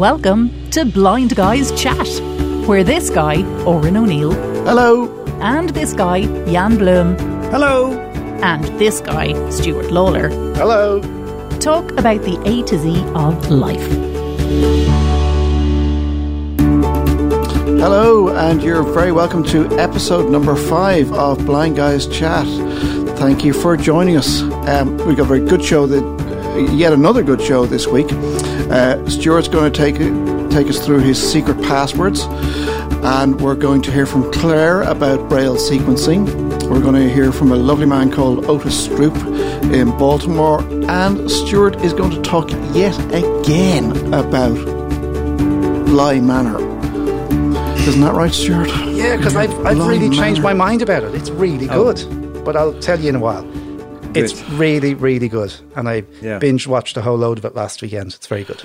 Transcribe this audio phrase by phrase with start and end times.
[0.00, 2.08] Welcome to Blind Guys Chat,
[2.66, 4.32] where this guy, Oren O'Neill,
[4.64, 5.10] Hello.
[5.42, 7.18] and this guy, Jan Bloom,
[7.50, 7.92] Hello.
[8.42, 11.02] and this guy, Stuart Lawler, Hello.
[11.58, 13.86] talk about the A to Z of life.
[17.78, 22.46] Hello, and you're very welcome to episode number five of Blind Guys Chat.
[23.18, 24.40] Thank you for joining us.
[24.66, 28.08] Um, we've got a very good show, that, yet another good show this week.
[28.70, 29.96] Uh, Stuart's going to take,
[30.50, 32.20] take us through his secret passwords,
[33.02, 36.26] and we're going to hear from Claire about Braille sequencing.
[36.70, 39.16] We're going to hear from a lovely man called Otis Stroop
[39.72, 44.54] in Baltimore, and Stuart is going to talk yet again about
[45.86, 46.60] Bly Manor.
[47.88, 48.68] Isn't that right, Stuart?
[48.90, 51.14] Yeah, because I've, I've Bly really changed my mind about it.
[51.14, 51.92] It's really Oh.
[51.92, 52.44] good.
[52.44, 53.44] But I'll tell you in a while.
[54.14, 55.52] It's really, really good.
[55.76, 56.38] And I Yeah.
[56.38, 58.14] binge watched a whole load of it last weekend.
[58.14, 58.62] It's very good.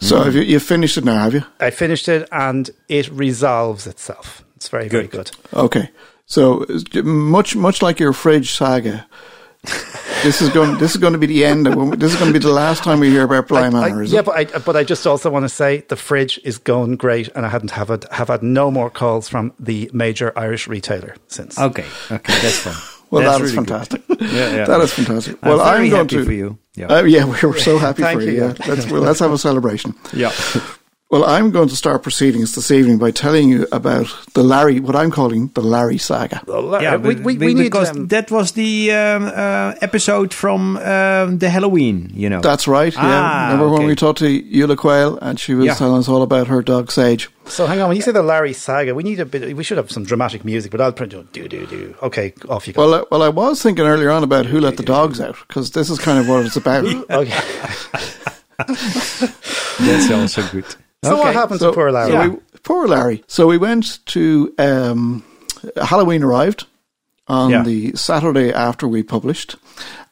[0.00, 1.44] So have you, you've finished it now, have you?
[1.60, 4.44] I finished it and it resolves itself.
[4.56, 5.30] It's very, very Good.
[5.52, 5.58] good.
[5.58, 5.90] Okay.
[6.26, 6.66] So
[7.04, 9.06] much much like your fridge saga,
[10.22, 11.66] this is going this is going to be the end.
[11.66, 14.00] Of, this is going to be the last time we hear about Bly I- Manor.
[14.00, 14.24] I- is yeah, it?
[14.26, 17.46] but I, but I just also want to say the fridge is going great, and
[17.46, 21.58] I hadn't have had, have had no more calls from the major Irish retailer since.
[21.58, 22.97] Okay, okay, that's fine.
[23.10, 24.02] Well, that's that is really fantastic.
[24.20, 24.64] Yeah, yeah.
[24.66, 25.38] That is fantastic.
[25.42, 26.58] I'm well, very I'm going happy to for you.
[26.74, 26.86] Yeah.
[26.86, 28.30] Uh, yeah, we're so happy for you.
[28.30, 28.66] you, Yeah, yeah.
[28.74, 29.94] let's well, let's have a celebration.
[30.12, 30.32] yeah.
[31.10, 34.94] Well, I'm going to start proceedings this evening by telling you about the Larry, what
[34.94, 36.42] I'm calling the Larry saga.
[36.46, 40.34] Well, Yeah, uh, we, we, we need because um, that was the um, uh, episode
[40.34, 42.42] from um, the Halloween, you know.
[42.42, 42.92] That's right.
[42.92, 43.00] Yeah.
[43.02, 45.74] Ah, Remember when we talked to Eula Quayle and she was Yeah.
[45.76, 47.30] telling us all about her dog Sage?
[47.46, 49.56] So hang on, when you say the Larry saga, we need a bit.
[49.56, 51.94] We should have some dramatic music, but I'll print do do do.
[52.02, 52.82] Okay, off you go.
[52.82, 55.70] Well, uh, well, I was thinking earlier on about who let the dogs out because
[55.70, 56.84] this is kind of what it's about.
[57.10, 57.40] okay.
[59.78, 60.66] That's also good.
[61.04, 62.10] So what happened to poor Larry?
[62.10, 63.24] So we, poor Larry.
[63.26, 65.24] So we went to um,
[65.80, 66.66] Halloween arrived
[67.28, 67.62] on Yeah.
[67.62, 69.56] the Saturday after we published,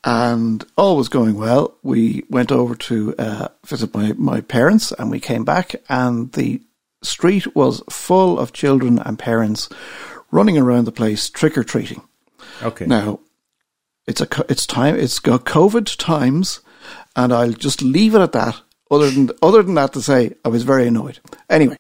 [0.05, 1.75] and all was going well.
[1.83, 6.61] We went over to uh, visit my, my parents, and we came back, and the
[7.03, 9.69] street was full of children and parents
[10.31, 12.03] running around the place trick or treating.
[12.63, 12.87] Okay.
[12.87, 13.21] Now,
[14.07, 14.95] it's a it's time.
[14.97, 16.61] It's got COVID times,
[17.17, 18.61] and I'll just leave it at that.
[18.91, 21.19] Other than other than that, to say I was very annoyed.
[21.51, 21.77] Anyway,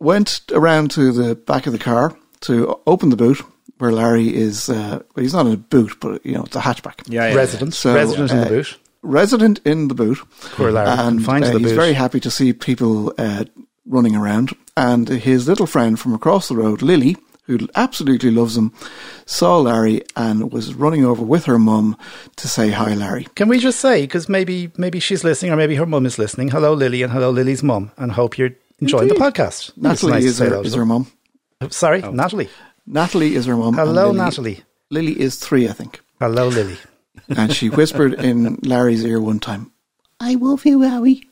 [0.00, 3.40] went around to the back of the car to open the boot
[3.78, 4.68] where Larry is.
[4.68, 7.02] Uh, well, he's not in a boot, but you know it's a hatchback.
[7.06, 7.34] Yeah, yeah.
[7.34, 8.78] resident, So, resident in the uh, boot.
[9.02, 10.18] Resident in the boot,
[10.56, 11.76] Poor Larry, and confined to uh, the he's boot.
[11.76, 13.44] very happy to see people uh,
[13.86, 14.50] running around.
[14.76, 17.16] And his little friend from across the road, Lily,
[17.48, 18.72] who absolutely loves him,
[19.26, 21.96] saw Larry and was running over with her mum
[22.36, 23.26] to say hi, Larry.
[23.34, 26.48] Can we just say because maybe maybe she's listening or maybe her mum is listening.
[26.48, 28.50] Hello, Lily, and hello, Lily's mum, and hope you're
[28.80, 29.76] enjoying the podcast.
[29.76, 31.10] Natalie nice is her, is her mum.
[31.70, 32.12] Sorry, oh.
[32.12, 32.48] Natalie.
[32.86, 33.74] Natalie is her mum.
[33.74, 34.62] Hello, Lily- Natalie.
[34.90, 36.00] Lily is three, I think.
[36.20, 36.76] Hello, Lily.
[37.36, 39.72] And she whispered in Larry's ear one time,
[40.20, 41.28] I love you, Larry.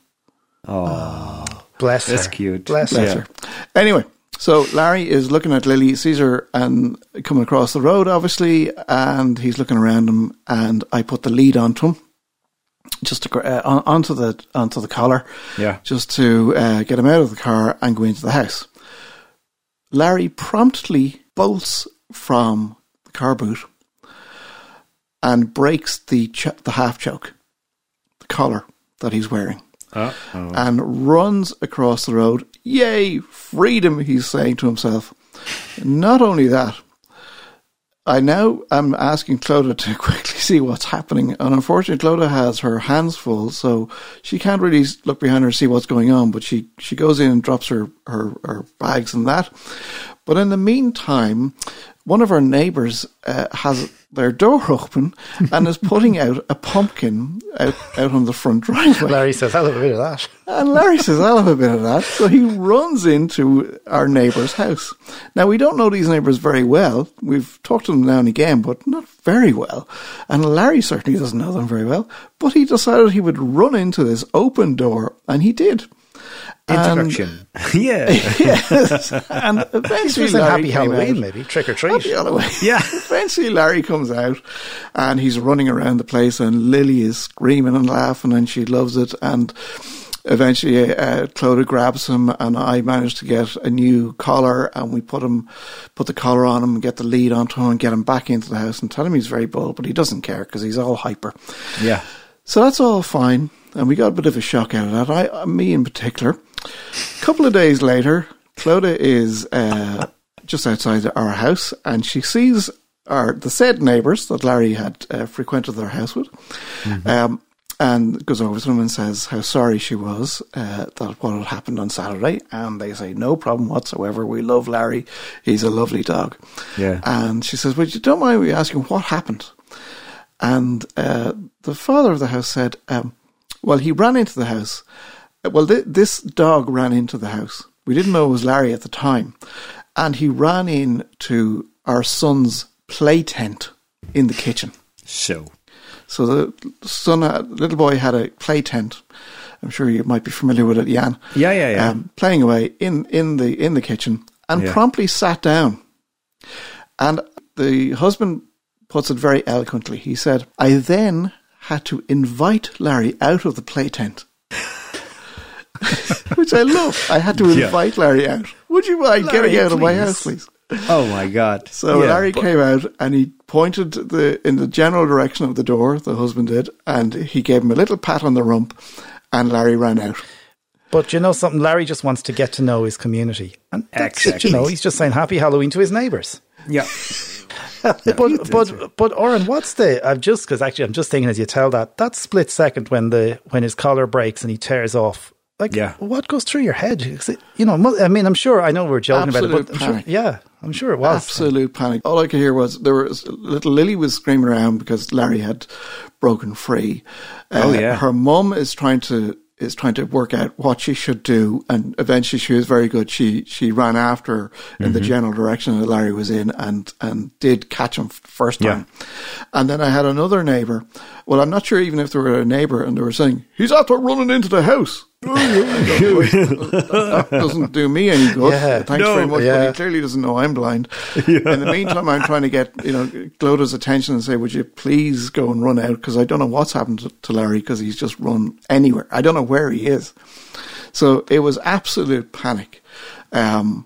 [0.67, 1.45] Oh,
[1.79, 2.13] bless her.
[2.13, 2.31] That's her.
[2.31, 2.65] cute.
[2.65, 3.21] Bless Bless her.
[3.21, 3.27] her.
[3.75, 4.03] Anyway,
[4.37, 9.37] so Larry is looking at Lily, sees her and coming across the road, obviously, and
[9.39, 10.37] he's looking around him.
[10.47, 11.95] And I put the lead onto him,
[13.03, 15.25] just to, uh, on, onto the onto the collar,
[15.57, 15.79] Yeah.
[15.83, 18.67] just to uh, get him out of the car and go into the house.
[19.91, 22.75] Larry promptly bolts from
[23.05, 23.59] the car boot
[25.23, 27.33] and breaks the ch- the half choke,
[28.19, 28.65] the collar
[28.99, 29.61] that he's wearing
[29.93, 30.51] Oh, oh.
[30.53, 32.45] and runs across the road.
[32.63, 35.13] Yay, freedom, he's saying to himself.
[35.83, 36.75] Not only that,
[38.07, 41.35] I now am asking Clodagh to quickly see what's happening.
[41.39, 43.89] And unfortunately, Clodagh has her hands full, so
[44.21, 46.31] she can't really look behind her and see what's going on.
[46.31, 49.51] But she, she goes in and drops her, her, her bags and that.
[50.25, 51.53] But in the meantime,
[52.05, 55.13] one of our neighbours uh, has their door open
[55.51, 59.11] and is putting out a pumpkin out, out on the front driveway.
[59.11, 60.27] Larry says, I'll have a bit of that.
[60.47, 62.03] And Larry says, I'll have a bit of that.
[62.03, 64.93] So he runs into our neighbour's house.
[65.35, 67.09] Now, we don't know these neighbours very well.
[67.21, 69.89] We've talked to them now and again, but not very well.
[70.29, 72.09] And Larry certainly doesn't know them very well.
[72.39, 75.85] But he decided he would run into this open door, and he did.
[76.67, 77.47] And- Introduction.
[77.73, 78.09] yeah.
[78.39, 79.11] yes.
[79.29, 81.21] And eventually, Larry happy Halloween, out.
[81.21, 81.43] maybe.
[81.43, 81.91] Trick or treat.
[81.93, 82.49] Happy Halloween.
[82.61, 82.81] Yeah.
[82.83, 84.41] Eventually, Larry comes out
[84.95, 88.97] and he's running around the place, and Lily is screaming and laughing, and she loves
[88.97, 89.13] it.
[89.21, 89.53] And
[90.25, 94.99] eventually, uh, Clodagh grabs him, and I manage to get a new collar, and we
[95.01, 95.47] put him,
[95.95, 98.29] put the collar on him, and get the lead onto him, and get him back
[98.29, 100.77] into the house, and tell him he's very bold, but he doesn't care because he's
[100.77, 101.33] all hyper.
[101.81, 102.03] Yeah.
[102.47, 105.33] So that's all fine, and we got a bit of a shock out of that.
[105.33, 106.39] I, me in particular.
[106.63, 110.07] A couple of days later, Clodagh is uh,
[110.45, 112.69] just outside our house, and she sees
[113.05, 116.29] our the said neighbours that Larry had uh, frequented their house with,
[117.05, 117.41] um,
[117.81, 121.47] and goes over to them and says how sorry she was uh, that what had
[121.47, 124.25] happened on Saturday, and they say no problem whatsoever.
[124.25, 125.05] We love Larry;
[125.43, 126.37] he's a lovely dog.
[126.77, 127.01] Yeah.
[127.03, 129.51] And she says, "Well, you don't mind me asking what happened?"
[130.39, 133.13] And uh, the father of the house said, um,
[133.63, 134.83] "Well, he ran into the house.
[135.43, 137.63] Uh, Well, th- this dog ran into the house.
[137.85, 139.33] We didn't know it was Larry at the time,
[139.95, 143.71] and he ran into our son's play tent
[144.13, 144.71] in the kitchen.
[145.05, 145.45] So.
[146.09, 149.01] So the son, had, little boy, had a play tent.
[149.61, 151.17] I'm sure you might be familiar with it, Jan.
[151.35, 151.89] Yeah, yeah, yeah.
[151.89, 154.71] Um, playing away in, in the in the kitchen, and Yeah.
[154.73, 155.81] promptly sat down.
[156.99, 157.21] And
[157.55, 158.43] the husband
[158.89, 159.97] puts it very eloquently.
[159.97, 161.31] He said, "I then
[161.61, 164.25] had to invite Larry out of the play tent."
[166.35, 167.05] Which I love.
[167.09, 167.65] I had to Yeah.
[167.65, 168.45] invite Larry out.
[168.69, 170.47] Would you mind Larry, getting out of my house, please?
[170.89, 171.69] Oh my God.
[171.69, 175.55] So Yeah, Larry but- came out and he pointed the in the general direction of
[175.55, 175.99] the door.
[175.99, 178.77] The husband did, and he gave him a little pat on the rump,
[179.31, 180.17] and Larry ran out.
[180.89, 181.59] But you know something?
[181.61, 183.55] Larry just wants to get to know his community.
[183.71, 186.41] And that's it, you know, he's just saying happy Halloween to his neighbours.
[186.67, 186.85] Yeah.
[187.83, 190.05] But but but Oren, what's the?
[190.05, 193.11] I'm just because actually I'm just thinking as you tell that that split second when
[193.11, 195.31] the when his collar breaks and he tears off.
[195.59, 195.93] Like, Yeah.
[195.99, 197.01] what goes through your head?
[197.01, 198.61] it- You know, I mean, I'm sure.
[198.61, 201.15] I know we're joking about it, Absolute but I'm sure, yeah, I'm sure it was.
[201.15, 202.01] Absolute panic.
[202.05, 205.65] All I could hear was there was little Lily was screaming around because Larry had
[206.19, 207.03] broken free.
[207.49, 207.95] Uh, Oh, yeah.
[207.95, 211.95] Her mum is trying to is trying to work out what she should do, and
[211.97, 213.09] eventually she was very good.
[213.09, 214.93] She she ran after her in Mm-hmm.
[214.93, 218.73] the general direction that Larry was in, and and did catch him first Yeah.
[218.73, 218.87] time.
[219.53, 220.85] And then I had another neighbour.
[221.25, 223.71] Well, I'm not sure even if they were a neighbour, and they were saying he's
[223.71, 225.05] after running into the house.
[225.21, 228.53] That doesn't do me any good.
[228.53, 228.83] Yeah.
[228.83, 230.87] Thanks No, very much, but he clearly doesn't know I'm blind.
[231.27, 233.05] In the meantime, I'm trying to get you know
[233.39, 236.45] Clodagh's attention and say, "Would you please go and run out?" Because I don't know
[236.45, 239.07] what's happened to, to Larry because he's just run anywhere.
[239.11, 240.13] I don't know where he is.
[240.91, 242.83] So it was absolute panic.
[243.31, 243.85] Um,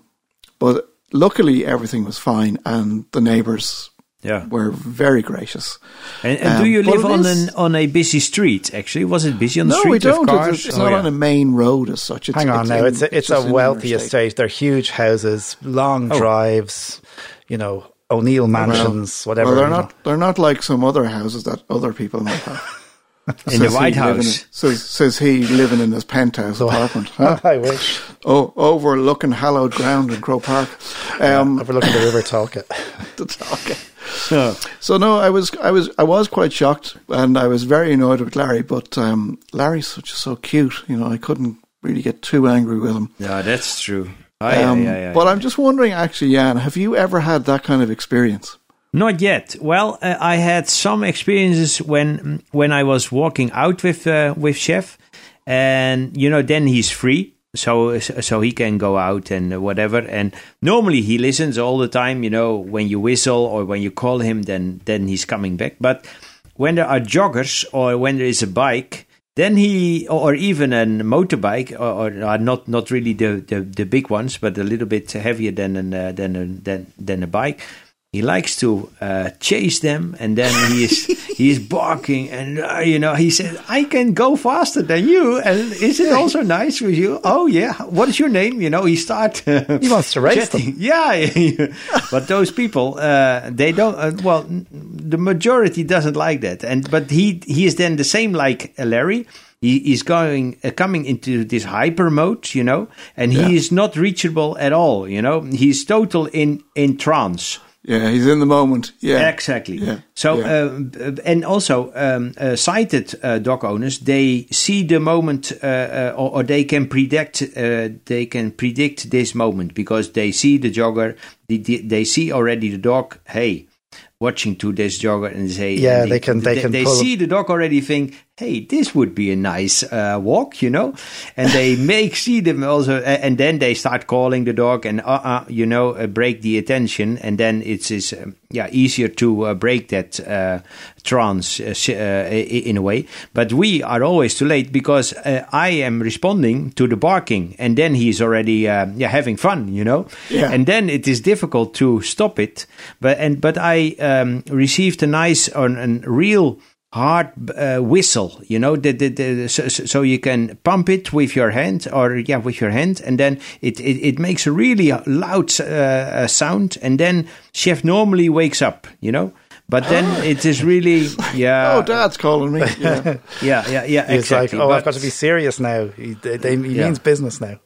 [0.58, 3.90] but luckily, everything was fine, and the neighbours
[4.22, 4.46] Yeah.
[4.46, 5.78] were very gracious.
[6.22, 8.72] And, and Um, do you live on is- an on a busy street?
[8.72, 10.26] Actually, was it busy on the No, we street with don't.
[10.26, 10.54] cars?
[10.58, 10.98] It's, it's Oh, not yeah.
[10.98, 12.28] on a main road as such.
[12.28, 14.36] It's, Hang on now, it's a, it's a wealthy estate.
[14.36, 16.18] They're huge houses, long Oh.
[16.18, 17.00] drives,
[17.48, 19.48] you know, O'Neill mansions, whatever.
[19.50, 19.80] Well, they're you know.
[19.80, 20.04] not.
[20.04, 22.62] They're not like some other houses that other people might have.
[23.52, 24.42] in the White living House.
[24.42, 27.08] in- says, says he living in his penthouse apartment.
[27.16, 27.38] Huh?
[27.42, 28.00] I wish.
[28.24, 30.68] Oh, overlooking hallowed ground in Croke Park.
[31.20, 32.62] Um, Overlooking the River Tolka.
[33.16, 33.60] to talk.
[34.80, 38.20] So no, I was, I was, I was quite shocked, and I was very annoyed
[38.20, 38.62] with Larry.
[38.62, 41.06] But um, Larry's such so cute, you know.
[41.06, 43.10] I couldn't really get too angry with him.
[43.18, 44.10] Yeah, that's true.
[44.40, 45.30] Oh, yeah, Um, yeah, yeah, but yeah.
[45.30, 48.58] I'm just wondering, actually, Jan, have you ever had that kind of experience?
[48.92, 49.56] Not yet.
[49.60, 54.56] Well, uh, I had some experiences when when I was walking out with uh, with
[54.56, 54.98] Chef,
[55.46, 59.98] and you know, then he's free, so so he can go out and whatever.
[59.98, 62.24] And normally he listens all the time.
[62.24, 65.76] You know, when you whistle or when you call him, then then he's coming back.
[65.80, 66.06] But
[66.56, 69.06] when there are joggers or when there is a bike.
[69.34, 73.86] Then he, or even a motorbike, or, or uh, not not really the, the, the
[73.86, 77.26] big ones, but a little bit heavier than an, uh, than a, than than a
[77.26, 77.62] bike.
[78.12, 81.06] He likes to uh, chase them, and then he is
[81.38, 85.38] he is barking, and uh, you know he said, "I can go faster than you."
[85.40, 87.20] And is it also nice with you?
[87.24, 88.60] Oh yeah, what is your name?
[88.60, 89.42] You know, he start.
[89.48, 90.60] Uh, He wants to race them.
[90.60, 90.74] chatting.
[90.76, 91.68] Yeah, yeah.
[92.10, 93.94] but those people, uh, they don't.
[93.96, 94.44] Uh, well,
[95.10, 99.26] the majority doesn't like that, and but he he is then the same like Larry.
[99.62, 103.56] He is going uh, coming into this hyper mode, you know, and he Yeah.
[103.56, 105.08] is not reachable at all.
[105.08, 107.58] You know, he's total in in trance.
[107.84, 108.92] Yeah, he's in the moment.
[109.00, 109.78] Yeah, Exactly.
[109.78, 110.00] Yeah.
[110.14, 110.68] So, yeah.
[111.04, 116.14] uh, and also um, uh, sighted uh, dog owners, they see the moment, uh, uh,
[116.16, 120.70] or, or they can predict, uh, they can predict this moment because they see the
[120.70, 121.16] jogger,
[121.48, 123.18] they, they see already the dog.
[123.26, 123.66] Hey,
[124.22, 127.26] watching two days jogger and say, Yeah, and they can- they can they see the
[127.26, 130.94] dog already think, hey, this would be a nice uh, walk, you know,
[131.36, 135.20] and they make see them also, and then they start calling the dog and uh,
[135.22, 139.46] uh you know, uh, break the attention, and then it's is um, yeah easier to
[139.46, 140.58] uh, break that uh,
[141.02, 143.06] trance uh, uh, in a way.
[143.34, 147.76] But we are always too late because uh, I am responding to the barking, and
[147.76, 150.52] then he's already uh, yeah having fun, you know, Yeah.
[150.52, 152.66] and then it is difficult to stop it.
[153.00, 156.60] But and but I um, received a nice or a real
[156.92, 161.34] hard uh, whistle, you know, the, the, the, so, so, you can pump it with
[161.34, 164.92] your hand or, yeah, with your hand, and then it, it, it makes a really
[165.06, 169.32] loud uh, sound, and then chef normally wakes up, you know.
[169.68, 171.72] But then it is really, yeah.
[171.76, 172.60] oh, Dad's calling me.
[172.78, 174.06] Yeah, yeah, yeah, yeah.
[174.08, 174.58] He's exactly.
[174.58, 175.86] like, oh, but, I've got to be serious now.
[175.88, 176.84] He, they, he yeah.
[176.84, 177.58] means business now.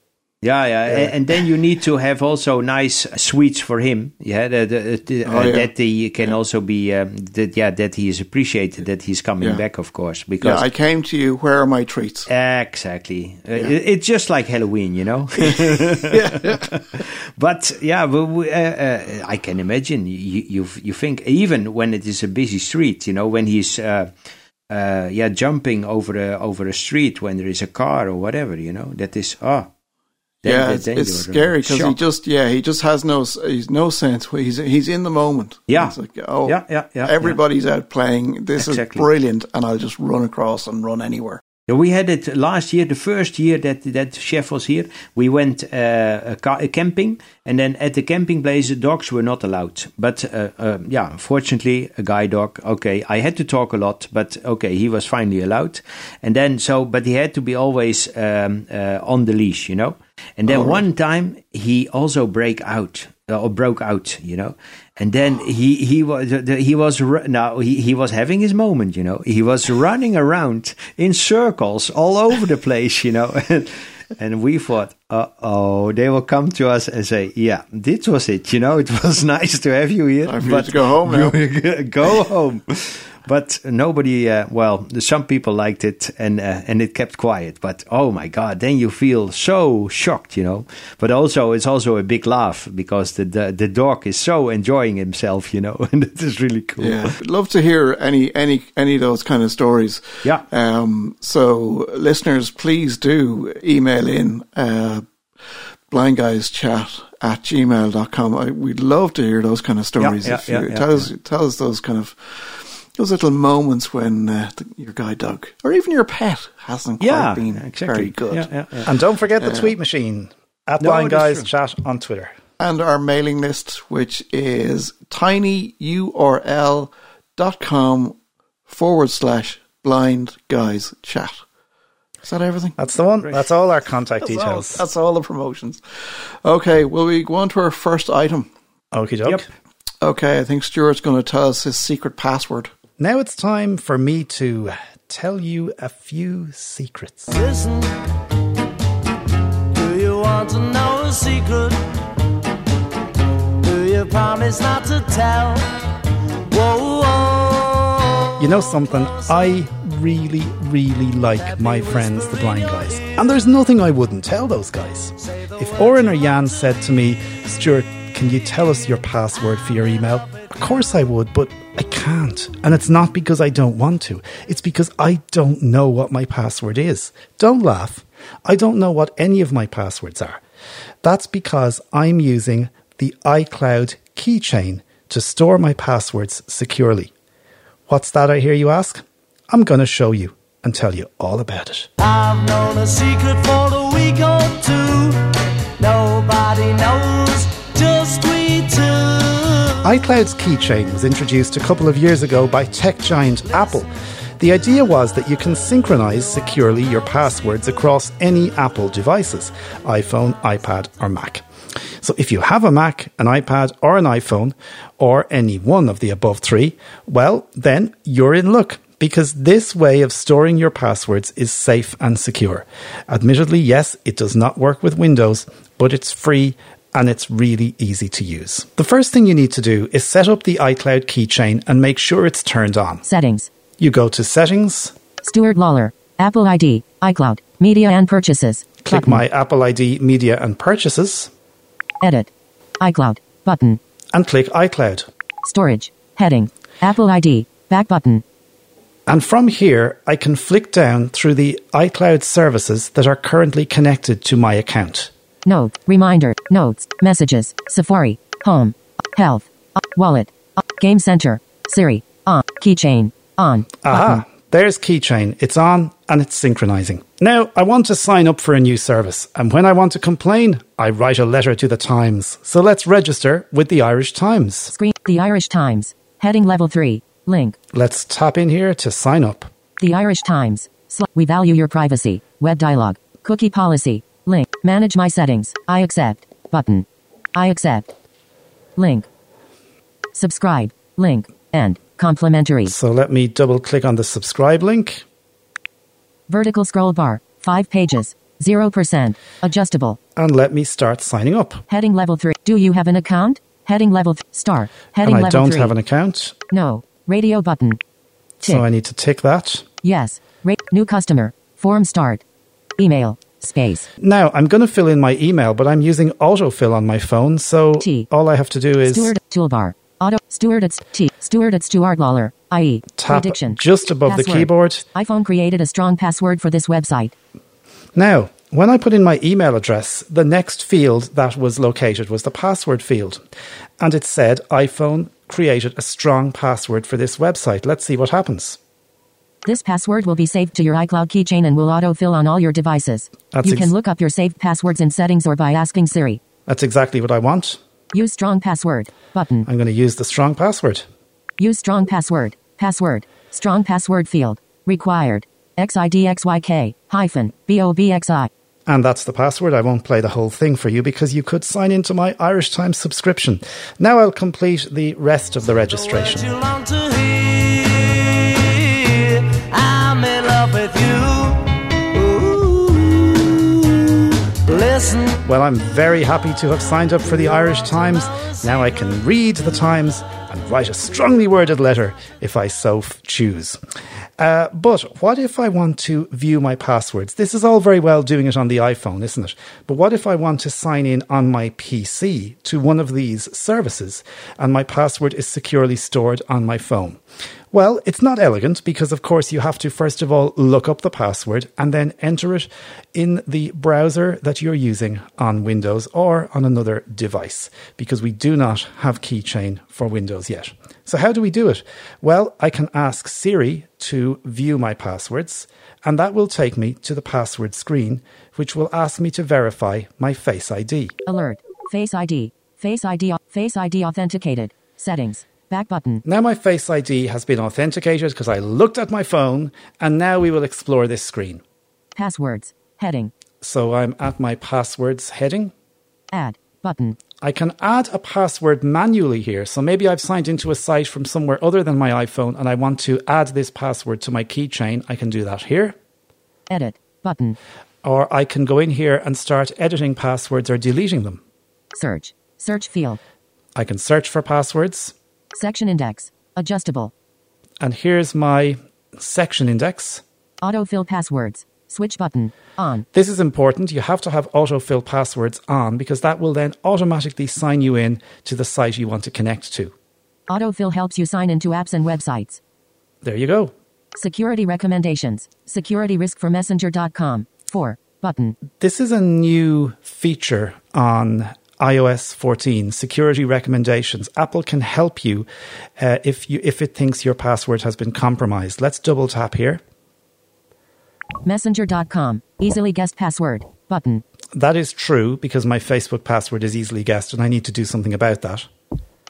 [0.42, 1.08] Yeah, yeah, yeah.
[1.12, 4.12] And, then you need to have also nice sweets for him.
[4.20, 5.52] Yeah, the, the, the, oh, uh, yeah.
[5.52, 6.92] that he can also be.
[6.92, 8.84] Um, that yeah, that he is appreciated.
[8.84, 10.24] That he's coming back, of course.
[10.24, 11.36] Because yeah, I came to you.
[11.36, 12.26] Where are my treats?
[12.28, 13.38] Exactly.
[13.48, 15.28] Uh, it, it's just like Halloween, you know.
[15.38, 16.80] yeah.
[17.38, 20.06] but yeah, we, uh, uh, I can imagine.
[20.06, 23.78] You, you you think even when it is a busy street, you know, when he's.
[23.78, 24.10] Uh,
[24.68, 28.56] uh, yeah, jumping over a over a street when there is a car or whatever,
[28.56, 29.70] you know, that is oh,
[30.46, 34.26] yeah, it's, it's scary because he just yeah he just has no he's no sense.
[34.26, 35.58] He's he's in the moment.
[35.66, 37.06] Yeah, it's like oh yeah yeah yeah.
[37.08, 37.74] Everybody's yeah.
[37.74, 38.44] out playing.
[38.44, 38.98] This exactly.
[38.98, 41.42] is brilliant, and I'll just run across and run anywhere.
[41.68, 44.86] We had it last year, the first year that that chef was here.
[45.16, 49.42] We went uh, a camping, and then at the camping place, the dogs were not
[49.42, 49.86] allowed.
[49.98, 52.60] But uh, uh, yeah, fortunately, a guide dog.
[52.64, 55.80] Okay, I had to talk a lot, but okay, he was finally allowed.
[56.22, 59.74] And then so, but he had to be always um, uh, on the leash, you
[59.74, 59.96] know.
[60.36, 64.54] And then oh, one time he also break out or broke out, you know.
[64.96, 69.02] And then he he was he was now he, he was having his moment, you
[69.02, 69.20] know.
[69.26, 73.34] He was running around in circles all over the place, you know.
[74.08, 78.06] And, and we thought, uh oh, they will come to us and say, yeah, this
[78.06, 78.78] was it, you know.
[78.78, 81.30] It was nice to have you here, but to go home now.
[81.82, 82.62] go home
[83.26, 84.28] but nobody.
[84.28, 87.60] Uh, well, some people liked it, and uh, and it kept quiet.
[87.60, 90.66] But oh my god, then you feel so shocked, you know.
[90.98, 94.96] But also, it's also a big laugh because the the, the dog is so enjoying
[94.96, 96.84] himself, you know, and it is really cool.
[96.84, 100.02] Yeah, love to hear any any any of those kind of stories.
[100.24, 100.44] Yeah.
[100.52, 101.16] Um.
[101.20, 104.44] So, listeners, please do email in.
[104.54, 105.02] Uh,
[105.90, 108.36] blind guys chat at gmail.com.
[108.36, 110.28] I, we'd love to hear those kind of stories.
[110.28, 112.14] Yeah, yeah, yeah, tell us, tell us those kind of
[112.96, 117.34] those little moments when uh, the, your guide dog or even your pet hasn't yeah,
[117.34, 117.86] quite been exactly.
[117.86, 118.34] very good.
[118.34, 118.84] Yeah, yeah, yeah.
[118.90, 120.30] And don't forget the tweet machine
[120.66, 122.30] at no, Blind Guys Chat on Twitter.
[122.58, 126.90] And our mailing list, which is tinyurl.com
[128.64, 131.32] forward slash blind guys chat.
[132.22, 132.74] Is that everything?
[132.76, 133.20] That's the one.
[133.20, 133.34] Great.
[133.34, 134.72] That's all our contact that's details.
[134.72, 135.80] All, that's all the promotions.
[136.44, 138.50] Okay, will we go on to our first item?
[138.92, 139.30] Okay, doke.
[139.30, 139.42] Yep.
[140.02, 142.70] Okay, I think Stuart's going to tell us his secret password.
[142.98, 144.70] Now it's time for me to
[145.08, 147.28] tell you a few secrets.
[147.28, 147.78] Listen,
[149.74, 151.74] do you want to know a secret?
[153.64, 155.58] Do you promise not to tell?
[156.52, 158.40] Whoa, whoa.
[158.40, 159.06] You know something?
[159.28, 159.68] I
[160.00, 162.98] really, really like my friends, the blind guys.
[163.18, 165.12] And there's nothing I wouldn't tell those guys.
[165.60, 167.84] If Oren or Jan said to me, Stuart,
[168.14, 170.26] can you tell us your password for your email?
[170.50, 172.48] Of course I would, but I can't.
[172.62, 176.24] And it's not because I don't want to, it's because I don't know what my
[176.24, 177.12] password is.
[177.36, 178.06] Don't laugh.
[178.44, 180.40] I don't know what any of my passwords are.
[181.02, 187.12] That's because I'm using the iCloud keychain to store my passwords securely.
[187.88, 189.04] What's that, I hear you ask?
[189.48, 191.88] I'm going to show you and tell you all about it.
[191.98, 195.10] I've known a secret for a week or two.
[195.80, 197.55] Nobody knows
[199.86, 203.86] iCloud's keychain was introduced a couple of years ago by tech giant Apple.
[204.40, 209.52] The idea was that you can synchronize securely your passwords across any Apple devices
[209.84, 211.42] iPhone, iPad, or Mac.
[212.00, 214.54] So if you have a Mac, an iPad, or an iPhone,
[214.98, 216.76] or any one of the above three,
[217.06, 222.18] well, then you're in luck because this way of storing your passwords is safe and
[222.18, 222.66] secure.
[223.08, 225.46] Admittedly, yes, it does not work with Windows,
[225.78, 226.56] but it's free
[226.96, 228.64] and it's really easy to use.
[228.76, 231.98] The first thing you need to do is set up the iCloud keychain and make
[231.98, 233.02] sure it's turned on.
[233.04, 233.50] Settings.
[233.78, 234.92] You go to Settings.
[235.22, 238.64] Stuart Lawler, Apple ID, iCloud, Media and Purchases.
[238.84, 239.10] Click button.
[239.10, 241.30] my Apple ID, Media and Purchases.
[242.02, 242.30] Edit.
[242.80, 243.78] iCloud, button.
[244.14, 245.10] And click iCloud.
[245.46, 246.50] Storage, heading,
[246.80, 248.24] Apple ID, back button.
[249.06, 254.24] And from here, I can flick down through the iCloud services that are currently connected
[254.24, 255.10] to my account.
[255.48, 258.74] Note, reminder, notes, messages, Safari, home,
[259.16, 263.64] health, uh, wallet, uh, game center, Siri, on, keychain, on.
[263.84, 264.42] Aha, button.
[264.50, 265.36] there's keychain.
[265.40, 267.04] It's on and it's synchronizing.
[267.20, 270.00] Now, I want to sign up for a new service, and when I want to
[270.00, 272.38] complain, I write a letter to the Times.
[272.42, 274.56] So let's register with the Irish Times.
[274.56, 277.02] Screen, the Irish Times, heading level 3.
[277.26, 277.56] Link.
[277.72, 279.44] Let's tap in here to sign up.
[279.80, 280.68] The Irish Times.
[280.88, 282.22] Sl- we value your privacy.
[282.40, 282.96] Web dialog.
[283.24, 284.02] Cookie policy.
[284.26, 284.48] Link.
[284.64, 285.54] Manage my settings.
[285.68, 286.26] I accept.
[286.50, 286.86] Button.
[287.34, 287.94] I accept.
[288.76, 289.06] Link.
[290.12, 290.72] Subscribe.
[290.96, 291.32] Link.
[291.52, 291.78] End.
[291.96, 292.66] Complimentary.
[292.66, 295.04] So let me double click on the subscribe link.
[296.28, 297.20] Vertical scroll bar.
[297.38, 298.16] 5 pages.
[298.42, 299.14] 0%.
[299.42, 299.98] Adjustable.
[300.16, 301.54] And let me start signing up.
[301.68, 302.34] Heading level 3.
[302.44, 303.40] Do you have an account?
[303.64, 304.68] Heading level th- star.
[304.92, 305.60] Heading and I level don't 3.
[305.60, 306.84] have an account, no.
[307.06, 307.78] Radio button.
[308.40, 308.54] Tick.
[308.56, 309.62] so I need to tick that.
[309.82, 310.20] yes.
[310.44, 311.32] Ra- new customer.
[311.56, 312.22] Form start.
[312.78, 313.18] Email.
[313.40, 313.88] Space.
[313.98, 317.38] Now I'm going to fill in my email, but I'm using autofill on my phone,
[317.38, 318.08] so T.
[318.10, 319.74] all I have to do is Steward toolbar.
[320.00, 321.08] Auto steward it's T.
[321.20, 322.32] Steward it's Stuart Lawler.
[322.50, 322.82] I.e.
[322.96, 323.56] tap prediction.
[323.56, 324.38] just above the Password.
[324.38, 324.70] keyboard.
[324.94, 327.12] iPhone created a strong password for this website.
[327.94, 332.22] Now, when I put in my email address, the next field that was located was
[332.22, 333.26] the password field.
[333.80, 337.66] And it said iPhone created a strong password for this website.
[337.66, 338.58] Let's see what happens.
[339.46, 342.50] This password will be saved to your iCloud keychain and will autofill on all your
[342.50, 343.08] devices.
[343.30, 346.20] That's you ex- can look up your saved passwords in settings or by asking Siri.
[346.46, 347.62] That's exactly what I want.
[347.94, 348.88] Use strong password.
[349.14, 349.44] Button.
[349.46, 350.82] I'm going to use the strong password.
[351.38, 352.34] Use strong password.
[352.56, 353.06] Password.
[353.30, 354.40] Strong password field.
[354.64, 355.28] Required.
[355.56, 358.30] XIDXYK hyphen BOBXI.
[358.66, 359.54] And that's the password.
[359.54, 362.50] I won't play the whole thing for you because you could sign into my Irish
[362.50, 363.40] Times subscription.
[363.78, 366.20] Now I'll complete the rest of the registration.
[375.26, 378.04] Well, I'm very happy to have signed up for the Irish Times.
[378.44, 380.02] Now I can read the Times
[380.36, 383.58] and write a strongly worded letter if I so f- choose.
[384.18, 387.14] Uh, but what if I want to view my passwords?
[387.14, 389.34] This is all very well doing it on the iPhone, isn't it?
[389.66, 393.34] But what if I want to sign in on my PC to one of these
[393.36, 394.04] services
[394.38, 396.98] and my password is securely stored on my phone?
[397.52, 400.82] Well, it's not elegant because, of course, you have to first of all look up
[400.82, 402.48] the password and then enter it
[402.92, 408.36] in the browser that you're using on Windows or on another device because we do
[408.36, 410.52] not have Keychain for Windows yet.
[410.84, 411.62] So, how do we do it?
[412.00, 415.46] Well, I can ask Siri to view my passwords,
[415.84, 418.02] and that will take me to the password screen,
[418.36, 420.90] which will ask me to verify my Face ID.
[421.06, 421.38] Alert.
[421.70, 422.32] Face ID.
[422.54, 423.14] Face ID.
[423.28, 424.54] Face ID authenticated.
[424.76, 425.26] Settings.
[425.48, 426.02] Back button.
[426.04, 430.18] Now my Face ID has been authenticated because I looked at my phone, and now
[430.20, 431.42] we will explore this screen.
[431.96, 432.54] Passwords.
[432.78, 433.12] Heading.
[433.40, 435.52] So I'm at my passwords heading.
[436.12, 436.38] Add.
[436.62, 436.98] Button.
[437.22, 439.46] I can add a password manually here.
[439.46, 442.54] So maybe I've signed into a site from somewhere other than my iPhone and I
[442.54, 444.84] want to add this password to my keychain.
[444.88, 445.74] I can do that here.
[446.50, 446.78] Edit.
[447.02, 447.38] Button.
[447.84, 451.22] Or I can go in here and start editing passwords or deleting them.
[451.76, 452.14] Search.
[452.36, 452.98] Search field.
[453.54, 454.94] I can search for passwords.
[455.36, 456.10] Section index.
[456.36, 456.92] Adjustable.
[457.60, 458.56] And here's my
[458.98, 460.02] section index.
[460.42, 461.46] Autofill passwords.
[461.68, 462.32] Switch button.
[462.58, 462.86] On.
[462.92, 463.72] This is important.
[463.72, 468.00] You have to have autofill passwords on because that will then automatically sign you in
[468.24, 469.72] to the site you want to connect to.
[470.28, 472.40] Autofill helps you sign into apps and websites.
[473.02, 473.52] There you go.
[473.96, 475.28] Security recommendations.
[475.44, 477.26] Security risk for messenger.com.
[477.50, 477.78] 4.
[478.00, 478.36] Button.
[478.60, 484.08] This is a new feature on iOS 14 security recommendations.
[484.16, 485.24] Apple can help you
[485.80, 488.60] uh, if you if it thinks your password has been compromised.
[488.60, 489.60] Let's double tap here.
[491.24, 492.22] Messenger.com.
[492.40, 493.44] Easily guessed password.
[493.68, 494.02] Button.
[494.34, 497.64] That is true because my Facebook password is easily guessed and I need to do
[497.64, 498.48] something about that.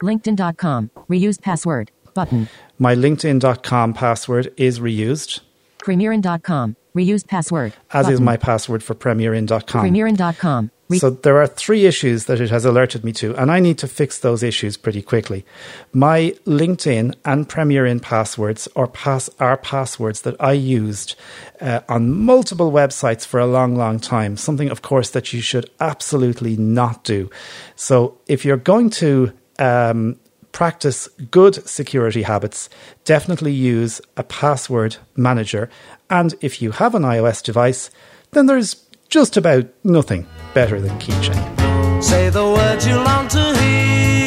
[0.01, 0.91] LinkedIn.com.
[1.09, 1.91] Reused password.
[2.13, 2.49] Button.
[2.79, 5.41] My LinkedIn.com password is reused,
[5.79, 6.75] Premierinn.com.
[6.95, 7.73] Reused password.
[7.91, 9.85] as is my password for Premierinn.com.
[9.85, 10.71] Premierinn.com.
[10.95, 13.87] So there are three issues that it has alerted me to, and I need to
[13.89, 15.45] fix those issues pretty quickly.
[15.91, 21.15] My LinkedIn and Premier In passwords are, pass- are passwords that I used
[21.59, 24.37] uh, on multiple websites for a long, long time.
[24.37, 27.29] Something, of course, that you should absolutely not do.
[27.75, 30.17] So if you're going to um,
[30.53, 32.69] practice good security habits,
[33.03, 35.69] definitely use a password manager.
[36.09, 37.91] And if you have an iOS device,
[38.31, 38.75] then there's
[39.09, 40.25] just about nothing
[40.57, 42.01] better than Keychain.
[42.01, 44.26] Say the words you long to hear.